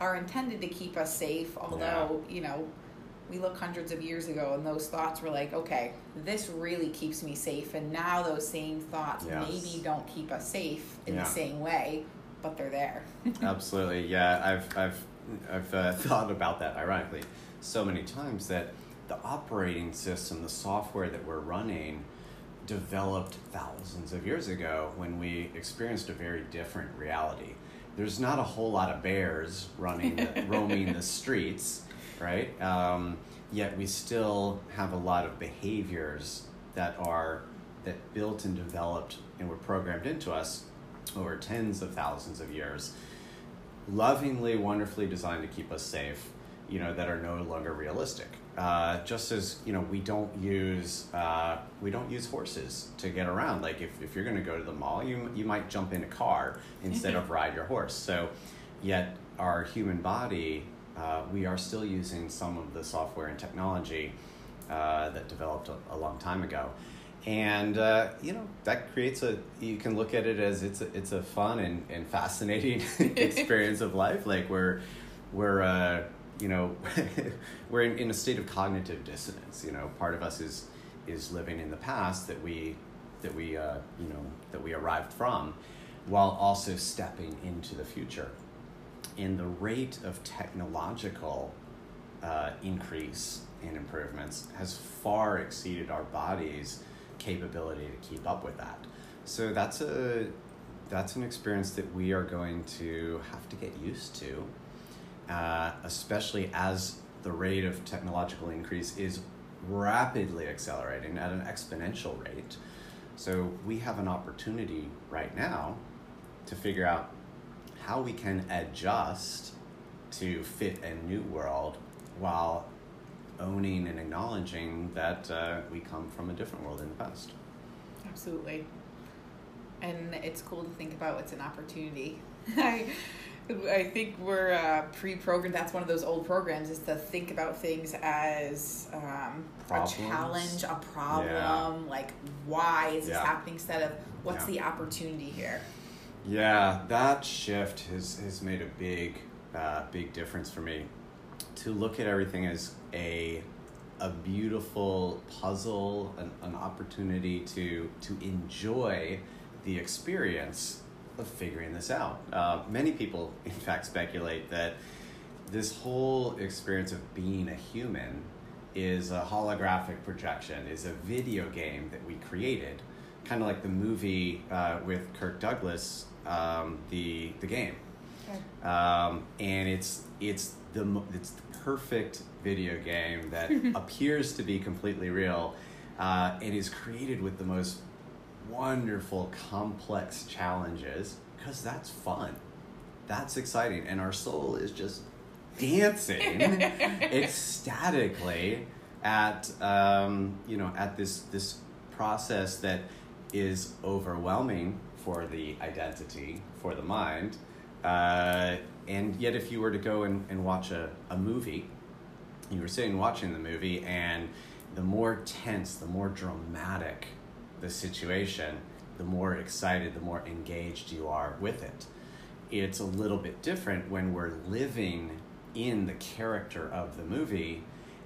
are 0.00 0.16
intended 0.16 0.60
to 0.60 0.68
keep 0.68 0.96
us 0.96 1.16
safe 1.16 1.56
although 1.56 2.22
yeah. 2.28 2.34
you 2.34 2.40
know 2.40 2.66
we 3.30 3.38
look 3.38 3.56
hundreds 3.56 3.90
of 3.92 4.02
years 4.02 4.28
ago 4.28 4.52
and 4.54 4.66
those 4.66 4.88
thoughts 4.88 5.22
were 5.22 5.30
like 5.30 5.52
okay 5.52 5.92
this 6.24 6.48
really 6.48 6.88
keeps 6.90 7.22
me 7.22 7.34
safe 7.34 7.74
and 7.74 7.92
now 7.92 8.22
those 8.22 8.46
same 8.46 8.80
thoughts 8.80 9.24
yes. 9.28 9.48
maybe 9.48 9.82
don't 9.82 10.06
keep 10.06 10.32
us 10.32 10.48
safe 10.48 10.96
in 11.06 11.14
yeah. 11.14 11.22
the 11.22 11.28
same 11.28 11.60
way 11.60 12.04
but 12.44 12.56
they're 12.58 12.70
there. 12.70 13.02
Absolutely, 13.42 14.06
yeah. 14.06 14.40
I've 14.44 14.78
I've 14.78 15.04
I've 15.50 15.74
uh, 15.74 15.92
thought 15.94 16.30
about 16.30 16.60
that 16.60 16.76
ironically 16.76 17.22
so 17.60 17.84
many 17.84 18.04
times 18.04 18.46
that 18.48 18.74
the 19.08 19.16
operating 19.22 19.92
system, 19.92 20.42
the 20.42 20.48
software 20.48 21.08
that 21.08 21.24
we're 21.24 21.40
running, 21.40 22.04
developed 22.66 23.36
thousands 23.52 24.12
of 24.12 24.26
years 24.26 24.48
ago 24.48 24.92
when 24.96 25.18
we 25.18 25.50
experienced 25.54 26.08
a 26.08 26.12
very 26.12 26.42
different 26.50 26.90
reality. 26.96 27.54
There's 27.96 28.18
not 28.18 28.38
a 28.38 28.42
whole 28.42 28.72
lot 28.72 28.90
of 28.90 29.02
bears 29.02 29.68
running, 29.78 30.16
the, 30.16 30.44
roaming 30.48 30.92
the 30.92 31.02
streets, 31.02 31.82
right? 32.18 32.60
Um, 32.60 33.18
yet 33.52 33.76
we 33.76 33.86
still 33.86 34.60
have 34.76 34.92
a 34.92 34.96
lot 34.96 35.26
of 35.26 35.38
behaviors 35.38 36.46
that 36.74 36.96
are 36.98 37.42
that 37.84 38.14
built 38.14 38.44
and 38.46 38.56
developed 38.56 39.18
and 39.38 39.48
were 39.48 39.56
programmed 39.56 40.06
into 40.06 40.32
us 40.32 40.64
over 41.16 41.36
tens 41.36 41.82
of 41.82 41.94
thousands 41.94 42.40
of 42.40 42.50
years, 42.50 42.92
lovingly, 43.88 44.56
wonderfully 44.56 45.06
designed 45.06 45.42
to 45.42 45.48
keep 45.48 45.70
us 45.70 45.82
safe, 45.82 46.30
you 46.68 46.78
know, 46.78 46.94
that 46.94 47.08
are 47.08 47.20
no 47.20 47.42
longer 47.42 47.72
realistic. 47.72 48.28
Uh, 48.56 49.02
just 49.04 49.32
as 49.32 49.58
you 49.64 49.72
know, 49.72 49.80
we 49.80 49.98
don't 49.98 50.30
use 50.40 51.06
uh, 51.12 51.58
we 51.82 51.90
don't 51.90 52.10
use 52.10 52.26
horses 52.28 52.88
to 52.98 53.08
get 53.08 53.26
around. 53.26 53.62
Like 53.62 53.80
if, 53.80 53.90
if 54.00 54.14
you're 54.14 54.24
going 54.24 54.36
to 54.36 54.42
go 54.42 54.56
to 54.56 54.64
the 54.64 54.72
mall, 54.72 55.02
you 55.02 55.30
you 55.34 55.44
might 55.44 55.68
jump 55.68 55.92
in 55.92 56.04
a 56.04 56.06
car 56.06 56.60
instead 56.82 57.14
of 57.14 57.30
ride 57.30 57.54
your 57.54 57.64
horse. 57.64 57.94
So, 57.94 58.28
yet 58.82 59.16
our 59.38 59.64
human 59.64 59.96
body, 59.96 60.64
uh, 60.96 61.22
we 61.32 61.46
are 61.46 61.58
still 61.58 61.84
using 61.84 62.28
some 62.28 62.56
of 62.56 62.72
the 62.74 62.84
software 62.84 63.26
and 63.26 63.38
technology 63.38 64.12
uh, 64.70 65.10
that 65.10 65.28
developed 65.28 65.68
a, 65.68 65.76
a 65.90 65.96
long 65.96 66.18
time 66.18 66.42
ago 66.42 66.70
and 67.26 67.78
uh, 67.78 68.10
you 68.22 68.32
know 68.32 68.46
that 68.64 68.92
creates 68.92 69.22
a 69.22 69.38
you 69.60 69.76
can 69.76 69.96
look 69.96 70.14
at 70.14 70.26
it 70.26 70.38
as 70.38 70.62
it's 70.62 70.80
a, 70.80 70.96
it's 70.96 71.12
a 71.12 71.22
fun 71.22 71.58
and, 71.58 71.84
and 71.88 72.06
fascinating 72.06 72.82
experience 73.16 73.80
of 73.80 73.94
life 73.94 74.26
like 74.26 74.48
we're 74.50 74.80
we're 75.32 75.62
uh, 75.62 76.02
you 76.44 76.50
know 76.50 76.76
we're 77.70 77.84
in, 77.84 77.98
in 77.98 78.10
a 78.10 78.14
state 78.14 78.38
of 78.38 78.44
cognitive 78.44 79.02
dissonance 79.02 79.64
you 79.64 79.72
know. 79.72 79.90
Part 79.98 80.14
of 80.14 80.22
us 80.22 80.42
is 80.42 80.66
is 81.06 81.32
living 81.32 81.58
in 81.58 81.70
the 81.70 81.78
past 81.78 82.28
that 82.28 82.40
we 82.42 82.76
that 83.22 83.34
we 83.34 83.56
uh, 83.56 83.78
you 83.98 84.08
know 84.10 84.22
that 84.52 84.62
we 84.62 84.74
arrived 84.74 85.10
from 85.14 85.54
while 86.06 86.36
also 86.38 86.76
stepping 86.76 87.34
into 87.44 87.74
the 87.74 87.84
future. 87.84 88.30
And 89.16 89.38
the 89.38 89.46
rate 89.46 89.98
of 90.04 90.22
technological 90.22 91.54
uh, 92.22 92.50
increase 92.62 93.40
and 93.62 93.74
improvements 93.74 94.48
has 94.58 94.76
far 94.76 95.38
exceeded 95.38 95.90
our 95.90 96.02
bodies 96.02 96.82
capability 97.16 97.86
to 97.86 98.08
keep 98.08 98.28
up 98.28 98.44
with 98.44 98.58
that. 98.58 98.78
So 99.24 99.54
that's 99.54 99.80
a 99.80 100.26
that's 100.90 101.16
an 101.16 101.22
experience 101.22 101.70
that 101.70 101.94
we 101.94 102.12
are 102.12 102.22
going 102.22 102.64
to 102.80 103.22
have 103.30 103.48
to 103.48 103.56
get 103.56 103.72
used 103.78 104.14
to, 104.16 104.46
uh, 105.28 105.72
especially 105.84 106.50
as 106.52 106.96
the 107.22 107.32
rate 107.32 107.64
of 107.64 107.84
technological 107.84 108.50
increase 108.50 108.96
is 108.96 109.20
rapidly 109.68 110.46
accelerating 110.46 111.16
at 111.18 111.32
an 111.32 111.40
exponential 111.40 112.22
rate. 112.24 112.56
So 113.16 113.52
we 113.64 113.78
have 113.78 113.98
an 113.98 114.08
opportunity 114.08 114.88
right 115.10 115.34
now 115.36 115.76
to 116.46 116.54
figure 116.54 116.86
out 116.86 117.10
how 117.82 118.02
we 118.02 118.12
can 118.12 118.44
adjust 118.50 119.54
to 120.12 120.42
fit 120.42 120.82
a 120.82 120.94
new 121.06 121.22
world 121.22 121.78
while 122.18 122.66
owning 123.40 123.88
and 123.88 123.98
acknowledging 123.98 124.90
that 124.94 125.30
uh, 125.30 125.60
we 125.70 125.80
come 125.80 126.08
from 126.10 126.30
a 126.30 126.32
different 126.32 126.64
world 126.64 126.80
in 126.80 126.88
the 126.88 126.94
past. 126.94 127.32
Absolutely. 128.06 128.64
And 129.82 130.14
it's 130.14 130.40
cool 130.40 130.64
to 130.64 130.70
think 130.70 130.92
about 130.92 131.20
it's 131.20 131.32
an 131.32 131.40
opportunity. 131.40 132.20
I, 133.48 133.84
think 133.84 134.18
we're 134.18 134.52
uh, 134.52 134.82
pre-programmed. 134.92 135.54
That's 135.54 135.74
one 135.74 135.82
of 135.82 135.88
those 135.88 136.02
old 136.02 136.26
programs 136.26 136.70
is 136.70 136.78
to 136.80 136.96
think 136.96 137.30
about 137.30 137.60
things 137.60 137.94
as 138.02 138.88
um, 138.94 139.44
a 139.70 139.86
challenge, 139.86 140.62
a 140.62 140.80
problem. 140.92 141.84
Yeah. 141.84 141.90
Like, 141.90 142.12
why 142.46 142.88
is 142.94 143.06
this 143.06 143.18
happening? 143.18 143.56
Instead 143.56 143.82
of 143.82 143.92
what's 144.22 144.48
yeah. 144.48 144.54
the 144.54 144.60
opportunity 144.60 145.26
here? 145.26 145.60
Yeah, 146.26 146.82
that 146.88 147.22
shift 147.22 147.80
has 147.88 148.18
has 148.20 148.40
made 148.40 148.62
a 148.62 148.68
big, 148.78 149.18
uh, 149.54 149.82
big 149.92 150.14
difference 150.14 150.50
for 150.50 150.62
me. 150.62 150.86
To 151.56 151.70
look 151.70 152.00
at 152.00 152.06
everything 152.06 152.46
as 152.46 152.74
a 152.94 153.42
a 154.00 154.08
beautiful 154.08 155.22
puzzle, 155.40 156.14
an, 156.16 156.30
an 156.42 156.54
opportunity 156.54 157.40
to 157.40 157.90
to 158.00 158.16
enjoy 158.22 159.20
the 159.64 159.78
experience 159.78 160.80
of 161.18 161.26
figuring 161.26 161.72
this 161.72 161.90
out. 161.90 162.20
Uh, 162.32 162.62
many 162.68 162.92
people, 162.92 163.32
in 163.44 163.52
fact, 163.52 163.86
speculate 163.86 164.50
that 164.50 164.74
this 165.50 165.76
whole 165.78 166.36
experience 166.36 166.92
of 166.92 167.14
being 167.14 167.48
a 167.48 167.54
human 167.54 168.22
is 168.74 169.10
a 169.10 169.26
holographic 169.30 170.02
projection, 170.04 170.66
is 170.66 170.84
a 170.84 170.92
video 170.92 171.48
game 171.50 171.88
that 171.90 172.04
we 172.04 172.14
created, 172.14 172.82
kind 173.24 173.40
of 173.40 173.46
like 173.46 173.62
the 173.62 173.68
movie 173.68 174.42
uh, 174.50 174.78
with 174.84 175.12
Kirk 175.14 175.38
Douglas, 175.38 176.06
um, 176.26 176.78
the 176.90 177.32
the 177.40 177.46
game, 177.46 177.76
okay. 178.28 178.68
um, 178.68 179.22
and 179.38 179.68
it's 179.68 180.02
it's 180.20 180.54
the 180.72 181.02
it's 181.12 181.30
the 181.30 181.42
perfect 181.58 182.22
video 182.42 182.78
game 182.82 183.30
that 183.30 183.50
appears 183.76 184.34
to 184.36 184.42
be 184.42 184.58
completely 184.58 185.10
real 185.10 185.54
uh, 185.98 186.38
and 186.42 186.54
is 186.54 186.68
created 186.68 187.22
with 187.22 187.38
the 187.38 187.44
most 187.44 187.78
wonderful, 188.48 189.30
complex 189.50 190.24
challenges 190.24 191.16
because 191.36 191.62
that's 191.62 191.90
fun. 191.90 192.36
That's 193.06 193.36
exciting. 193.36 193.86
And 193.86 194.00
our 194.00 194.12
soul 194.12 194.56
is 194.56 194.70
just 194.70 195.02
dancing 195.58 196.40
ecstatically 197.02 198.66
at 199.02 199.50
um, 199.60 200.38
you 200.48 200.56
know 200.56 200.72
at 200.76 200.96
this 200.96 201.20
this 201.22 201.58
process 201.92 202.56
that 202.58 202.80
is 203.32 203.74
overwhelming 203.84 204.78
for 204.96 205.26
the 205.26 205.56
identity 205.60 206.42
for 206.60 206.74
the 206.74 206.82
mind 206.82 207.36
uh, 207.84 208.56
and 208.88 209.14
yet 209.16 209.36
if 209.36 209.52
you 209.52 209.60
were 209.60 209.70
to 209.70 209.78
go 209.78 210.04
and, 210.04 210.24
and 210.30 210.44
watch 210.44 210.70
a, 210.70 210.90
a 211.10 211.16
movie 211.16 211.68
you 212.50 212.60
were 212.60 212.68
sitting 212.68 212.98
watching 212.98 213.32
the 213.32 213.38
movie 213.38 213.84
and 213.84 214.28
the 214.74 214.82
more 214.82 215.20
tense 215.24 215.76
the 215.76 215.86
more 215.86 216.08
dramatic 216.08 217.06
the 217.64 217.70
situation 217.70 218.58
the 218.98 219.04
more 219.04 219.34
excited 219.36 219.94
the 219.94 220.00
more 220.00 220.22
engaged 220.26 220.92
you 220.92 221.08
are 221.08 221.34
with 221.40 221.62
it. 221.62 221.86
It's 222.50 222.78
a 222.78 222.84
little 222.84 223.16
bit 223.16 223.40
different 223.40 223.90
when 223.90 224.12
we're 224.12 224.34
living 224.46 225.18
in 225.54 225.86
the 225.86 225.94
character 225.94 226.70
of 226.70 226.98
the 226.98 227.02
movie 227.02 227.62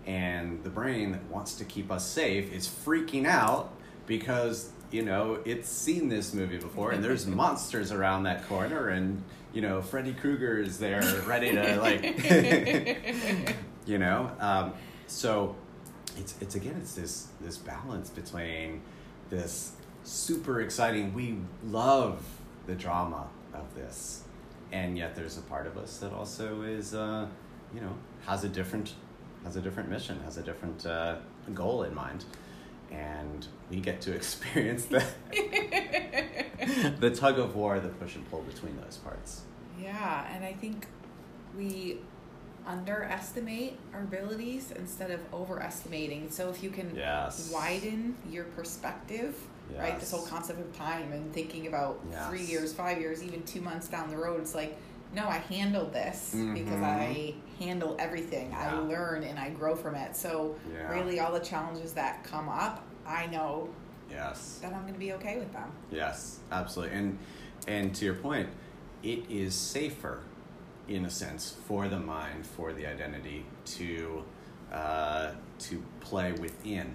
and 0.06 0.62
the 0.62 0.70
brain 0.70 1.10
that 1.10 1.24
wants 1.24 1.56
to 1.56 1.64
keep 1.64 1.90
us 1.90 2.06
safe 2.06 2.52
is 2.52 2.68
freaking 2.68 3.26
out 3.26 3.74
because 4.06 4.70
you 4.92 5.02
know 5.02 5.40
it's 5.44 5.68
seen 5.68 6.08
this 6.08 6.32
movie 6.32 6.58
before 6.58 6.92
and 6.92 7.02
there's 7.02 7.26
monsters 7.42 7.90
around 7.90 8.22
that 8.22 8.46
corner 8.48 8.88
and 8.88 9.22
you 9.52 9.60
know 9.60 9.82
freddy 9.82 10.12
krueger 10.12 10.58
is 10.58 10.78
there 10.78 11.02
ready 11.26 11.50
to 11.50 11.76
like 11.80 12.02
you 13.86 13.98
know 13.98 14.30
um, 14.40 14.72
so 15.08 15.56
it's 16.16 16.36
it's 16.40 16.54
again 16.54 16.76
it's 16.80 16.94
this 16.94 17.28
this 17.40 17.58
balance 17.58 18.08
between 18.08 18.80
this 19.30 19.72
super 20.04 20.60
exciting 20.60 21.12
we 21.12 21.36
love 21.64 22.22
the 22.66 22.74
drama 22.74 23.28
of 23.54 23.74
this. 23.74 24.22
And 24.72 24.96
yet 24.98 25.14
there's 25.14 25.38
a 25.38 25.42
part 25.42 25.66
of 25.66 25.76
us 25.76 25.98
that 25.98 26.12
also 26.12 26.62
is 26.62 26.94
uh, 26.94 27.26
you 27.74 27.80
know 27.80 27.94
has 28.26 28.44
a 28.44 28.48
different 28.48 28.94
has 29.44 29.56
a 29.56 29.60
different 29.60 29.88
mission 29.88 30.20
has 30.24 30.36
a 30.36 30.42
different 30.42 30.84
uh, 30.86 31.16
goal 31.54 31.82
in 31.82 31.94
mind. 31.94 32.24
And 32.90 33.46
we 33.70 33.80
get 33.80 34.00
to 34.02 34.12
experience 34.20 34.86
the 34.86 35.04
the 37.00 37.10
tug 37.10 37.38
of 37.38 37.54
war 37.54 37.80
the 37.80 37.88
push 37.88 38.16
and 38.16 38.28
pull 38.30 38.42
between 38.42 38.78
those 38.80 38.96
parts. 38.96 39.42
Yeah 39.80 40.26
and 40.34 40.44
i 40.44 40.52
think 40.52 40.86
we 41.56 41.98
underestimate 42.68 43.78
our 43.94 44.02
abilities 44.02 44.72
instead 44.72 45.10
of 45.10 45.20
overestimating. 45.32 46.30
So 46.30 46.50
if 46.50 46.62
you 46.62 46.70
can 46.70 46.94
yes. 46.94 47.50
widen 47.52 48.14
your 48.30 48.44
perspective, 48.44 49.34
yes. 49.72 49.80
right? 49.80 49.98
This 49.98 50.10
whole 50.10 50.26
concept 50.26 50.60
of 50.60 50.76
time 50.76 51.10
and 51.12 51.32
thinking 51.32 51.66
about 51.66 52.00
yes. 52.10 52.28
three 52.28 52.44
years, 52.44 52.72
five 52.72 53.00
years, 53.00 53.22
even 53.22 53.42
two 53.44 53.62
months 53.62 53.88
down 53.88 54.10
the 54.10 54.18
road, 54.18 54.40
it's 54.40 54.54
like, 54.54 54.76
no, 55.14 55.26
I 55.26 55.38
handled 55.38 55.94
this 55.94 56.34
mm-hmm. 56.36 56.52
because 56.52 56.82
I 56.82 57.34
handle 57.58 57.96
everything. 57.98 58.50
Yeah. 58.50 58.76
I 58.76 58.78
learn 58.80 59.22
and 59.22 59.38
I 59.38 59.48
grow 59.48 59.74
from 59.74 59.94
it. 59.94 60.14
So 60.14 60.54
yeah. 60.70 60.92
really 60.92 61.18
all 61.20 61.32
the 61.32 61.40
challenges 61.40 61.94
that 61.94 62.22
come 62.24 62.50
up, 62.50 62.84
I 63.06 63.26
know 63.26 63.70
yes 64.10 64.58
that 64.62 64.72
I'm 64.72 64.82
going 64.82 64.94
to 64.94 65.00
be 65.00 65.14
okay 65.14 65.38
with 65.38 65.52
them. 65.52 65.70
Yes, 65.90 66.40
absolutely. 66.52 66.96
And 66.96 67.18
and 67.66 67.94
to 67.94 68.04
your 68.04 68.14
point, 68.14 68.50
it 69.02 69.30
is 69.30 69.54
safer 69.54 70.20
in 70.88 71.04
a 71.04 71.10
sense, 71.10 71.56
for 71.66 71.88
the 71.88 71.98
mind, 71.98 72.46
for 72.46 72.72
the 72.72 72.86
identity 72.86 73.44
to 73.64 74.24
uh, 74.72 75.32
to 75.58 75.82
play 76.00 76.32
within, 76.32 76.94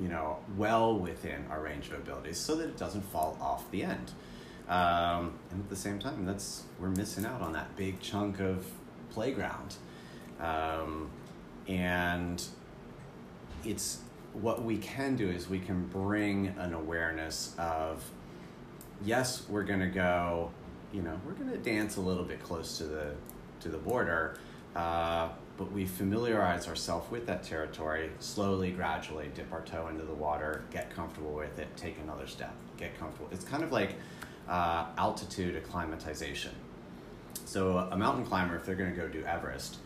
you 0.00 0.08
know, 0.08 0.38
well 0.56 0.98
within 0.98 1.44
our 1.50 1.62
range 1.62 1.88
of 1.88 1.94
abilities, 1.94 2.38
so 2.38 2.56
that 2.56 2.68
it 2.68 2.76
doesn't 2.76 3.02
fall 3.02 3.36
off 3.40 3.70
the 3.70 3.82
end. 3.82 4.12
Um, 4.68 5.34
and 5.50 5.60
at 5.60 5.68
the 5.68 5.76
same 5.76 5.98
time, 5.98 6.24
that's 6.24 6.64
we're 6.78 6.88
missing 6.88 7.26
out 7.26 7.40
on 7.40 7.52
that 7.52 7.76
big 7.76 8.00
chunk 8.00 8.40
of 8.40 8.66
playground. 9.10 9.76
Um, 10.40 11.10
and 11.68 12.42
it's 13.64 13.98
what 14.32 14.64
we 14.64 14.78
can 14.78 15.14
do 15.16 15.28
is 15.28 15.48
we 15.48 15.58
can 15.58 15.86
bring 15.88 16.48
an 16.58 16.74
awareness 16.74 17.54
of 17.58 18.02
yes, 19.04 19.42
we're 19.48 19.64
going 19.64 19.80
to 19.80 19.88
go, 19.88 20.50
you 20.92 21.02
know, 21.02 21.18
we're 21.26 21.32
going 21.32 21.50
to 21.50 21.58
dance 21.58 21.96
a 21.96 22.00
little 22.00 22.24
bit 22.24 22.42
close 22.42 22.78
to 22.78 22.84
the 22.84 23.12
to 23.60 23.68
the 23.68 23.78
border, 23.78 24.36
uh, 24.74 25.28
but 25.56 25.70
we 25.70 25.86
familiarize 25.86 26.66
ourselves 26.66 27.08
with 27.10 27.26
that 27.26 27.44
territory 27.44 28.10
slowly, 28.18 28.72
gradually, 28.72 29.30
dip 29.34 29.52
our 29.52 29.62
toe 29.62 29.86
into 29.88 30.04
the 30.04 30.14
water, 30.14 30.64
get 30.72 30.94
comfortable 30.94 31.32
with 31.32 31.58
it, 31.58 31.68
take 31.76 31.96
another 32.02 32.26
step, 32.26 32.52
get 32.76 32.98
comfortable. 32.98 33.28
It's 33.30 33.44
kind 33.44 33.62
of 33.62 33.70
like 33.70 33.94
uh, 34.48 34.86
altitude 34.98 35.54
acclimatization. 35.54 36.50
So 37.44 37.78
a 37.78 37.96
mountain 37.96 38.26
climber, 38.26 38.56
if 38.56 38.64
they're 38.64 38.74
going 38.74 38.90
to 38.90 38.96
go 38.96 39.08
do 39.08 39.24
Everest, 39.24 39.76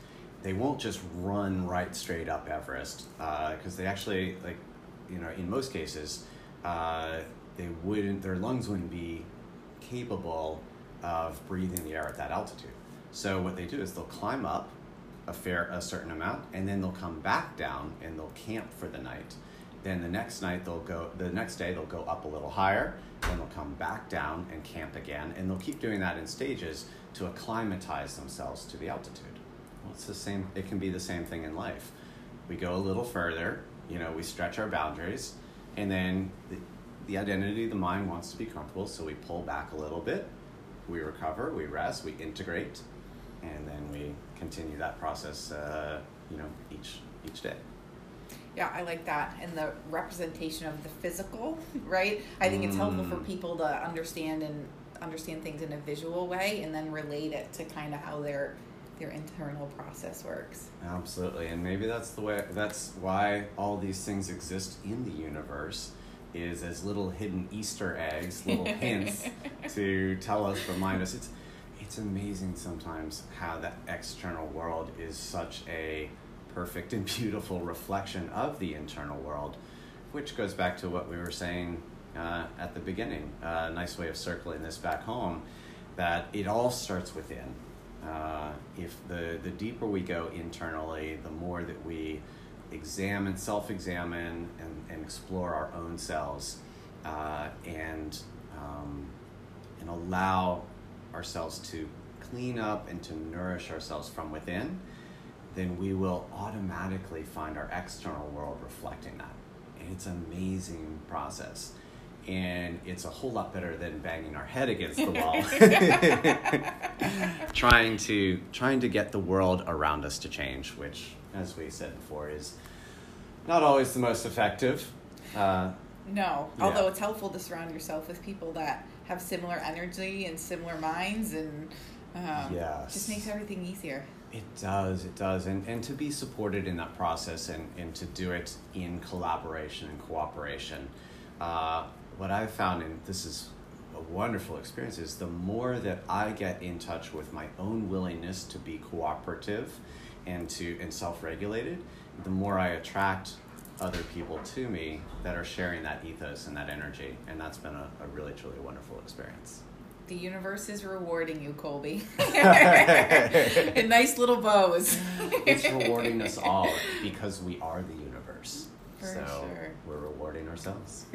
they 0.43 0.55
won't 0.55 0.81
just 0.81 1.01
run 1.17 1.67
right 1.67 1.95
straight 1.95 2.29
up 2.29 2.49
Everest 2.49 3.05
because 3.19 3.75
uh, 3.75 3.77
they 3.77 3.87
actually 3.87 4.37
like, 4.43 4.57
you 5.11 5.19
know, 5.19 5.29
in 5.37 5.51
most 5.51 5.73
cases, 5.73 6.25
uh, 6.65 7.21
they 7.57 7.69
wouldn't, 7.83 8.23
their 8.23 8.37
lungs 8.37 8.69
wouldn't 8.69 8.91
be 8.91 9.25
capable 9.81 10.63
of 11.07 11.47
breathing 11.47 11.85
the 11.85 11.95
air 11.95 12.09
at 12.09 12.17
that 12.17 12.33
altitude. 12.33 12.71
So 13.13 13.41
what 13.41 13.57
they 13.57 13.65
do 13.65 13.81
is 13.81 13.93
they'll 13.93 14.05
climb 14.05 14.45
up 14.45 14.69
a 15.27 15.33
fair, 15.33 15.69
a 15.73 15.81
certain 15.81 16.11
amount, 16.11 16.45
and 16.53 16.69
then 16.69 16.81
they'll 16.81 16.93
come 16.93 17.21
back 17.21 17.57
down 17.57 17.93
and 18.03 18.19
they'll 18.19 18.33
camp 18.35 18.73
for 18.73 18.89
the 18.89 18.99
night. 18.99 19.35
Then 19.83 20.03
the 20.03 20.09
next 20.09 20.43
night 20.43 20.65
they'll 20.65 20.81
go, 20.81 21.11
the 21.17 21.31
next 21.31 21.57
day 21.57 21.73
they'll 21.73 21.85
go 21.85 22.03
up 22.03 22.25
a 22.25 22.29
little 22.29 22.51
higher, 22.51 22.95
then 23.23 23.39
they'll 23.39 23.47
come 23.49 23.75
back 23.75 24.09
down 24.09 24.47
and 24.53 24.63
camp 24.65 24.97
again, 24.97 25.33
and 25.37 25.49
they'll 25.49 25.59
keep 25.59 25.81
doing 25.81 26.01
that 26.01 26.19
in 26.19 26.27
stages 26.27 26.87
to 27.15 27.27
acclimatize 27.27 28.17
themselves 28.17 28.65
to 28.67 28.77
the 28.77 28.89
altitude. 28.89 29.39
Well, 29.85 29.93
it's 29.93 30.07
the 30.07 30.15
same. 30.15 30.49
It 30.55 30.69
can 30.69 30.79
be 30.79 30.91
the 30.91 31.01
same 31.01 31.25
thing 31.25 31.45
in 31.45 31.55
life. 31.55 31.93
We 32.49 32.57
go 32.57 32.75
a 32.75 32.79
little 32.79 33.05
further, 33.05 33.61
you 33.89 33.99
know, 33.99 34.13
we 34.13 34.23
stretch 34.23 34.59
our 34.59 34.69
boundaries, 34.69 35.35
and 35.77 35.91
then 35.91 36.31
the, 36.51 36.57
the 37.07 37.19
identity 37.19 37.65
of 37.65 37.71
the 37.71 37.77
mind 37.77 38.09
wants 38.09 38.33
to 38.33 38.37
be 38.37 38.47
comfortable, 38.47 38.87
so 38.87 39.05
we 39.05 39.15
pull 39.15 39.43
back 39.43 39.73
a 39.73 39.77
little 39.77 40.01
bit, 40.01 40.27
we 40.89 41.01
recover, 41.01 41.53
we 41.53 41.67
rest, 41.67 42.05
we 42.05 42.13
integrate, 42.13 42.81
and 43.43 43.67
then 43.67 43.91
we 43.93 44.15
continue 44.39 44.77
that 44.79 44.99
process, 44.99 45.53
uh, 45.53 46.01
you 46.31 46.37
know, 46.37 46.47
each 46.71 47.01
each 47.27 47.43
day. 47.43 47.55
Yeah, 48.57 48.71
I 48.75 48.83
like 48.83 49.05
that. 49.05 49.37
And 49.43 49.57
the 49.57 49.73
representation 49.91 50.67
of 50.67 50.83
the 50.83 50.89
physical, 50.89 51.59
right? 51.87 52.23
I 52.41 52.49
think 52.49 52.65
it's 52.65 52.77
helpful 52.77 53.05
for 53.05 53.17
mm. 53.17 53.27
people 53.27 53.57
to 53.59 53.65
understand 53.65 54.43
and 54.43 54.67
understand 55.03 55.43
things 55.43 55.61
in 55.61 55.73
a 55.73 55.77
visual 55.79 56.27
way 56.27 56.63
and 56.63 56.75
then 56.75 56.91
relate 56.91 57.33
it 57.33 57.53
to 57.53 57.65
kind 57.65 57.95
of 57.95 58.01
how 58.01 58.21
their 58.21 58.57
their 58.99 59.11
internal 59.11 59.67
process 59.77 60.25
works. 60.25 60.69
Absolutely. 60.83 61.49
And 61.49 61.63
maybe 61.63 61.87
that's 61.87 62.11
the 62.13 62.23
way 62.23 62.45
that's 62.53 62.93
why 63.01 63.45
all 63.59 63.77
these 63.77 64.03
things 64.05 64.31
exist 64.31 64.79
in 64.85 65.05
the 65.05 65.11
universe 65.11 65.93
is 66.43 66.63
as 66.63 66.85
little 66.85 67.11
hidden 67.11 67.49
Easter 67.51 67.97
eggs, 67.97 68.47
little 68.47 68.65
hints 68.65 69.29
to 69.75 70.17
tell 70.17 70.47
us, 70.47 70.59
remind 70.69 71.03
us. 71.03 71.15
It's 71.15 71.29
it's 71.81 71.99
amazing 71.99 72.57
sometimes 72.57 73.23
how 73.39 73.59
that 73.61 73.77
external 73.87 74.47
world 74.49 74.91
is 74.99 75.17
such 75.17 75.63
a 75.69 76.11
perfect 76.55 76.93
and 76.93 77.05
beautiful 77.05 77.61
reflection 77.61 78.29
of 78.31 78.59
the 78.59 78.75
internal 78.75 79.19
world, 79.21 79.57
which 80.13 80.37
goes 80.37 80.55
back 80.55 80.79
to 80.79 80.89
what 80.89 81.09
we 81.09 81.17
were 81.17 81.31
saying 81.31 81.83
uh, 82.17 82.47
at 82.59 82.75
the 82.75 82.81
beginning. 82.81 83.31
A 83.43 83.49
uh, 83.49 83.71
nice 83.71 83.99
way 83.99 84.09
of 84.09 84.17
circling 84.17 84.63
this 84.63 84.79
back 84.79 85.03
home 85.03 85.43
that 85.97 86.27
it 86.33 86.47
all 86.47 86.71
starts 86.71 87.15
within. 87.15 87.55
Uh, 88.05 88.53
if 88.79 88.97
the, 89.09 89.39
the 89.43 89.51
deeper 89.51 89.87
we 89.87 90.01
go 90.01 90.31
internally, 90.35 91.19
the 91.23 91.31
more 91.31 91.63
that 91.63 91.85
we 91.85 92.21
examine, 92.73 93.37
self 93.37 93.71
examine, 93.71 94.49
and, 94.61 94.85
and 94.91 95.03
explore 95.03 95.55
our 95.55 95.71
own 95.75 95.99
selves 95.99 96.59
uh, 97.05 97.49
and, 97.65 98.19
um, 98.59 99.07
and 99.81 99.89
allow 99.89 100.63
ourselves 101.15 101.59
to 101.71 101.89
clean 102.31 102.59
up 102.59 102.89
and 102.89 103.03
to 103.03 103.15
nourish 103.15 103.71
ourselves 103.71 104.09
from 104.09 104.31
within, 104.31 104.81
then 105.55 105.79
we 105.79 105.95
will 105.95 106.29
automatically 106.33 107.23
find 107.23 107.57
our 107.57 107.71
external 107.73 108.27
world 108.29 108.59
reflecting 108.63 109.17
that. 109.19 109.35
And 109.81 109.93
it's 109.93 110.07
an 110.07 110.27
amazing 110.31 110.99
process. 111.09 111.73
And 112.29 112.81
it's 112.85 113.05
a 113.05 113.11
whole 113.11 113.31
lot 113.31 113.55
better 113.55 113.77
than 113.77 114.01
banging 114.01 114.35
our 114.35 114.45
head 114.45 114.69
against 114.69 114.97
the 114.97 115.13
wall, 115.13 115.41
trying 117.53 117.97
to 117.99 118.41
trying 118.53 118.81
to 118.81 118.89
get 118.89 119.13
the 119.13 119.21
world 119.21 119.63
around 119.69 120.05
us 120.05 120.19
to 120.19 120.29
change, 120.29 120.71
which, 120.71 121.15
as 121.37 121.57
we 121.57 121.71
said 121.71 121.95
before, 121.97 122.29
is 122.31 122.55
not 123.47 123.63
always 123.63 123.93
the 123.93 124.01
most 124.01 124.27
effective. 124.27 124.91
Uh, 125.35 125.71
no, 126.09 126.51
yeah. 126.59 126.65
although 126.65 126.89
it's 126.89 126.99
helpful 126.99 127.29
to 127.31 127.39
surround 127.39 127.73
yourself 127.73 128.09
with 128.09 128.23
people 128.23 128.53
that 128.53 128.87
have 129.05 129.21
similar 129.21 129.57
energy 129.57 130.27
and 130.27 130.39
similar 130.39 130.79
minds 130.79 131.35
and 131.35 131.69
um, 132.15 132.53
yes. 132.53 132.93
just 132.93 133.09
makes 133.09 133.29
everything 133.29 133.65
easier. 133.65 134.05
It 134.33 134.43
does, 134.61 135.05
it 135.05 135.15
does. 135.15 135.47
And, 135.47 135.67
and 135.67 135.83
to 135.85 135.93
be 135.93 136.11
supported 136.11 136.67
in 136.67 136.77
that 136.77 136.97
process 136.97 137.49
and, 137.49 137.69
and 137.79 137.95
to 137.95 138.05
do 138.07 138.33
it 138.33 138.55
in 138.75 139.01
collaboration 139.01 139.89
and 139.89 140.01
cooperation. 140.03 140.89
Uh, 141.41 141.85
what 142.19 142.31
I've 142.31 142.51
found, 142.51 142.83
and 142.83 143.01
this 143.07 143.25
is 143.25 143.49
a 143.95 144.01
wonderful 144.01 144.57
experience, 144.59 144.99
is 144.99 145.17
the 145.17 145.27
more 145.27 145.79
that 145.79 146.01
I 146.09 146.31
get 146.33 146.63
in 146.63 146.79
touch 146.79 147.13
with 147.13 147.33
my 147.33 147.47
own 147.59 147.89
willingness 147.89 148.45
to 148.45 148.59
be 148.59 148.79
cooperative 148.91 149.79
and 150.27 150.49
to 150.51 150.79
and 150.81 150.93
self-regulated, 150.93 151.79
the 152.25 152.31
more 152.31 152.59
I 152.59 152.69
attract 152.69 153.33
other 153.81 154.03
people 154.15 154.39
to 154.39 154.69
me 154.69 155.01
that 155.23 155.37
are 155.37 155.45
sharing 155.45 155.83
that 155.83 156.05
ethos 156.05 156.47
and 156.47 156.57
that 156.57 156.71
energy. 156.71 157.17
And 157.29 157.41
that's 157.41 157.59
been 157.59 157.75
a, 157.75 157.91
a 158.03 158.07
really, 158.09 158.33
truly 158.33 158.59
wonderful 158.59 158.99
experience. 158.99 159.63
The 160.09 160.15
universe 160.15 160.69
is 160.69 160.85
rewarding 160.85 161.43
you, 161.43 161.53
Colby. 161.55 162.05
In 162.19 163.89
nice 163.89 164.19
little 164.19 164.37
bows. 164.41 164.99
it's 165.47 165.65
rewarding 165.69 166.23
us 166.23 166.39
all 166.43 166.73
because 167.03 167.43
we 167.43 167.59
are 167.61 167.83
the 167.83 167.95
universe. 167.95 168.69
For 168.99 169.07
so 169.07 169.27
sure. 169.27 169.73
we're 169.87 169.99
rewarding 169.99 170.49
ourselves. 170.49 171.07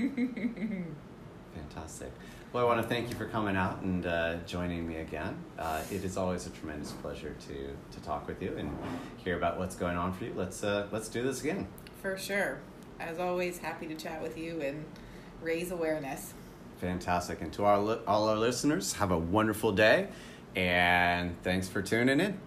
Fantastic. 1.56 2.12
Well, 2.54 2.66
I 2.66 2.68
want 2.68 2.82
to 2.82 2.88
thank 2.88 3.10
you 3.10 3.16
for 3.16 3.28
coming 3.28 3.56
out 3.56 3.82
and 3.82 4.06
uh, 4.06 4.36
joining 4.46 4.86
me 4.86 4.98
again. 4.98 5.38
Uh, 5.58 5.82
it 5.90 6.04
is 6.04 6.18
always 6.18 6.48
a 6.48 6.50
tremendous 6.50 6.92
pleasure 6.92 7.34
to 7.48 7.98
to 7.98 8.04
talk 8.04 8.28
with 8.28 8.42
you 8.42 8.54
and 8.58 8.78
hear 9.24 9.38
about 9.38 9.58
what's 9.58 9.76
going 9.76 9.96
on 9.96 10.12
for 10.12 10.26
you. 10.26 10.34
Let's 10.36 10.62
uh, 10.62 10.88
let's 10.92 11.08
do 11.08 11.24
this 11.24 11.40
again. 11.40 11.68
For 12.02 12.18
sure. 12.18 12.60
As 13.00 13.20
always, 13.20 13.60
happy 13.60 13.88
to 13.88 13.96
chat 13.96 14.22
with 14.22 14.38
you 14.38 14.60
and 14.60 14.84
raise 15.42 15.72
awareness. 15.72 16.34
Fantastic. 16.82 17.42
And 17.42 17.54
to 17.54 17.64
our 17.64 17.80
li- 17.80 18.02
all 18.06 18.28
our 18.28 18.36
listeners, 18.36 18.94
have 18.94 19.12
a 19.12 19.18
wonderful 19.18 19.72
day 19.72 20.10
and 20.54 21.42
thanks 21.44 21.70
for 21.70 21.82
tuning 21.82 22.20
in. 22.20 22.38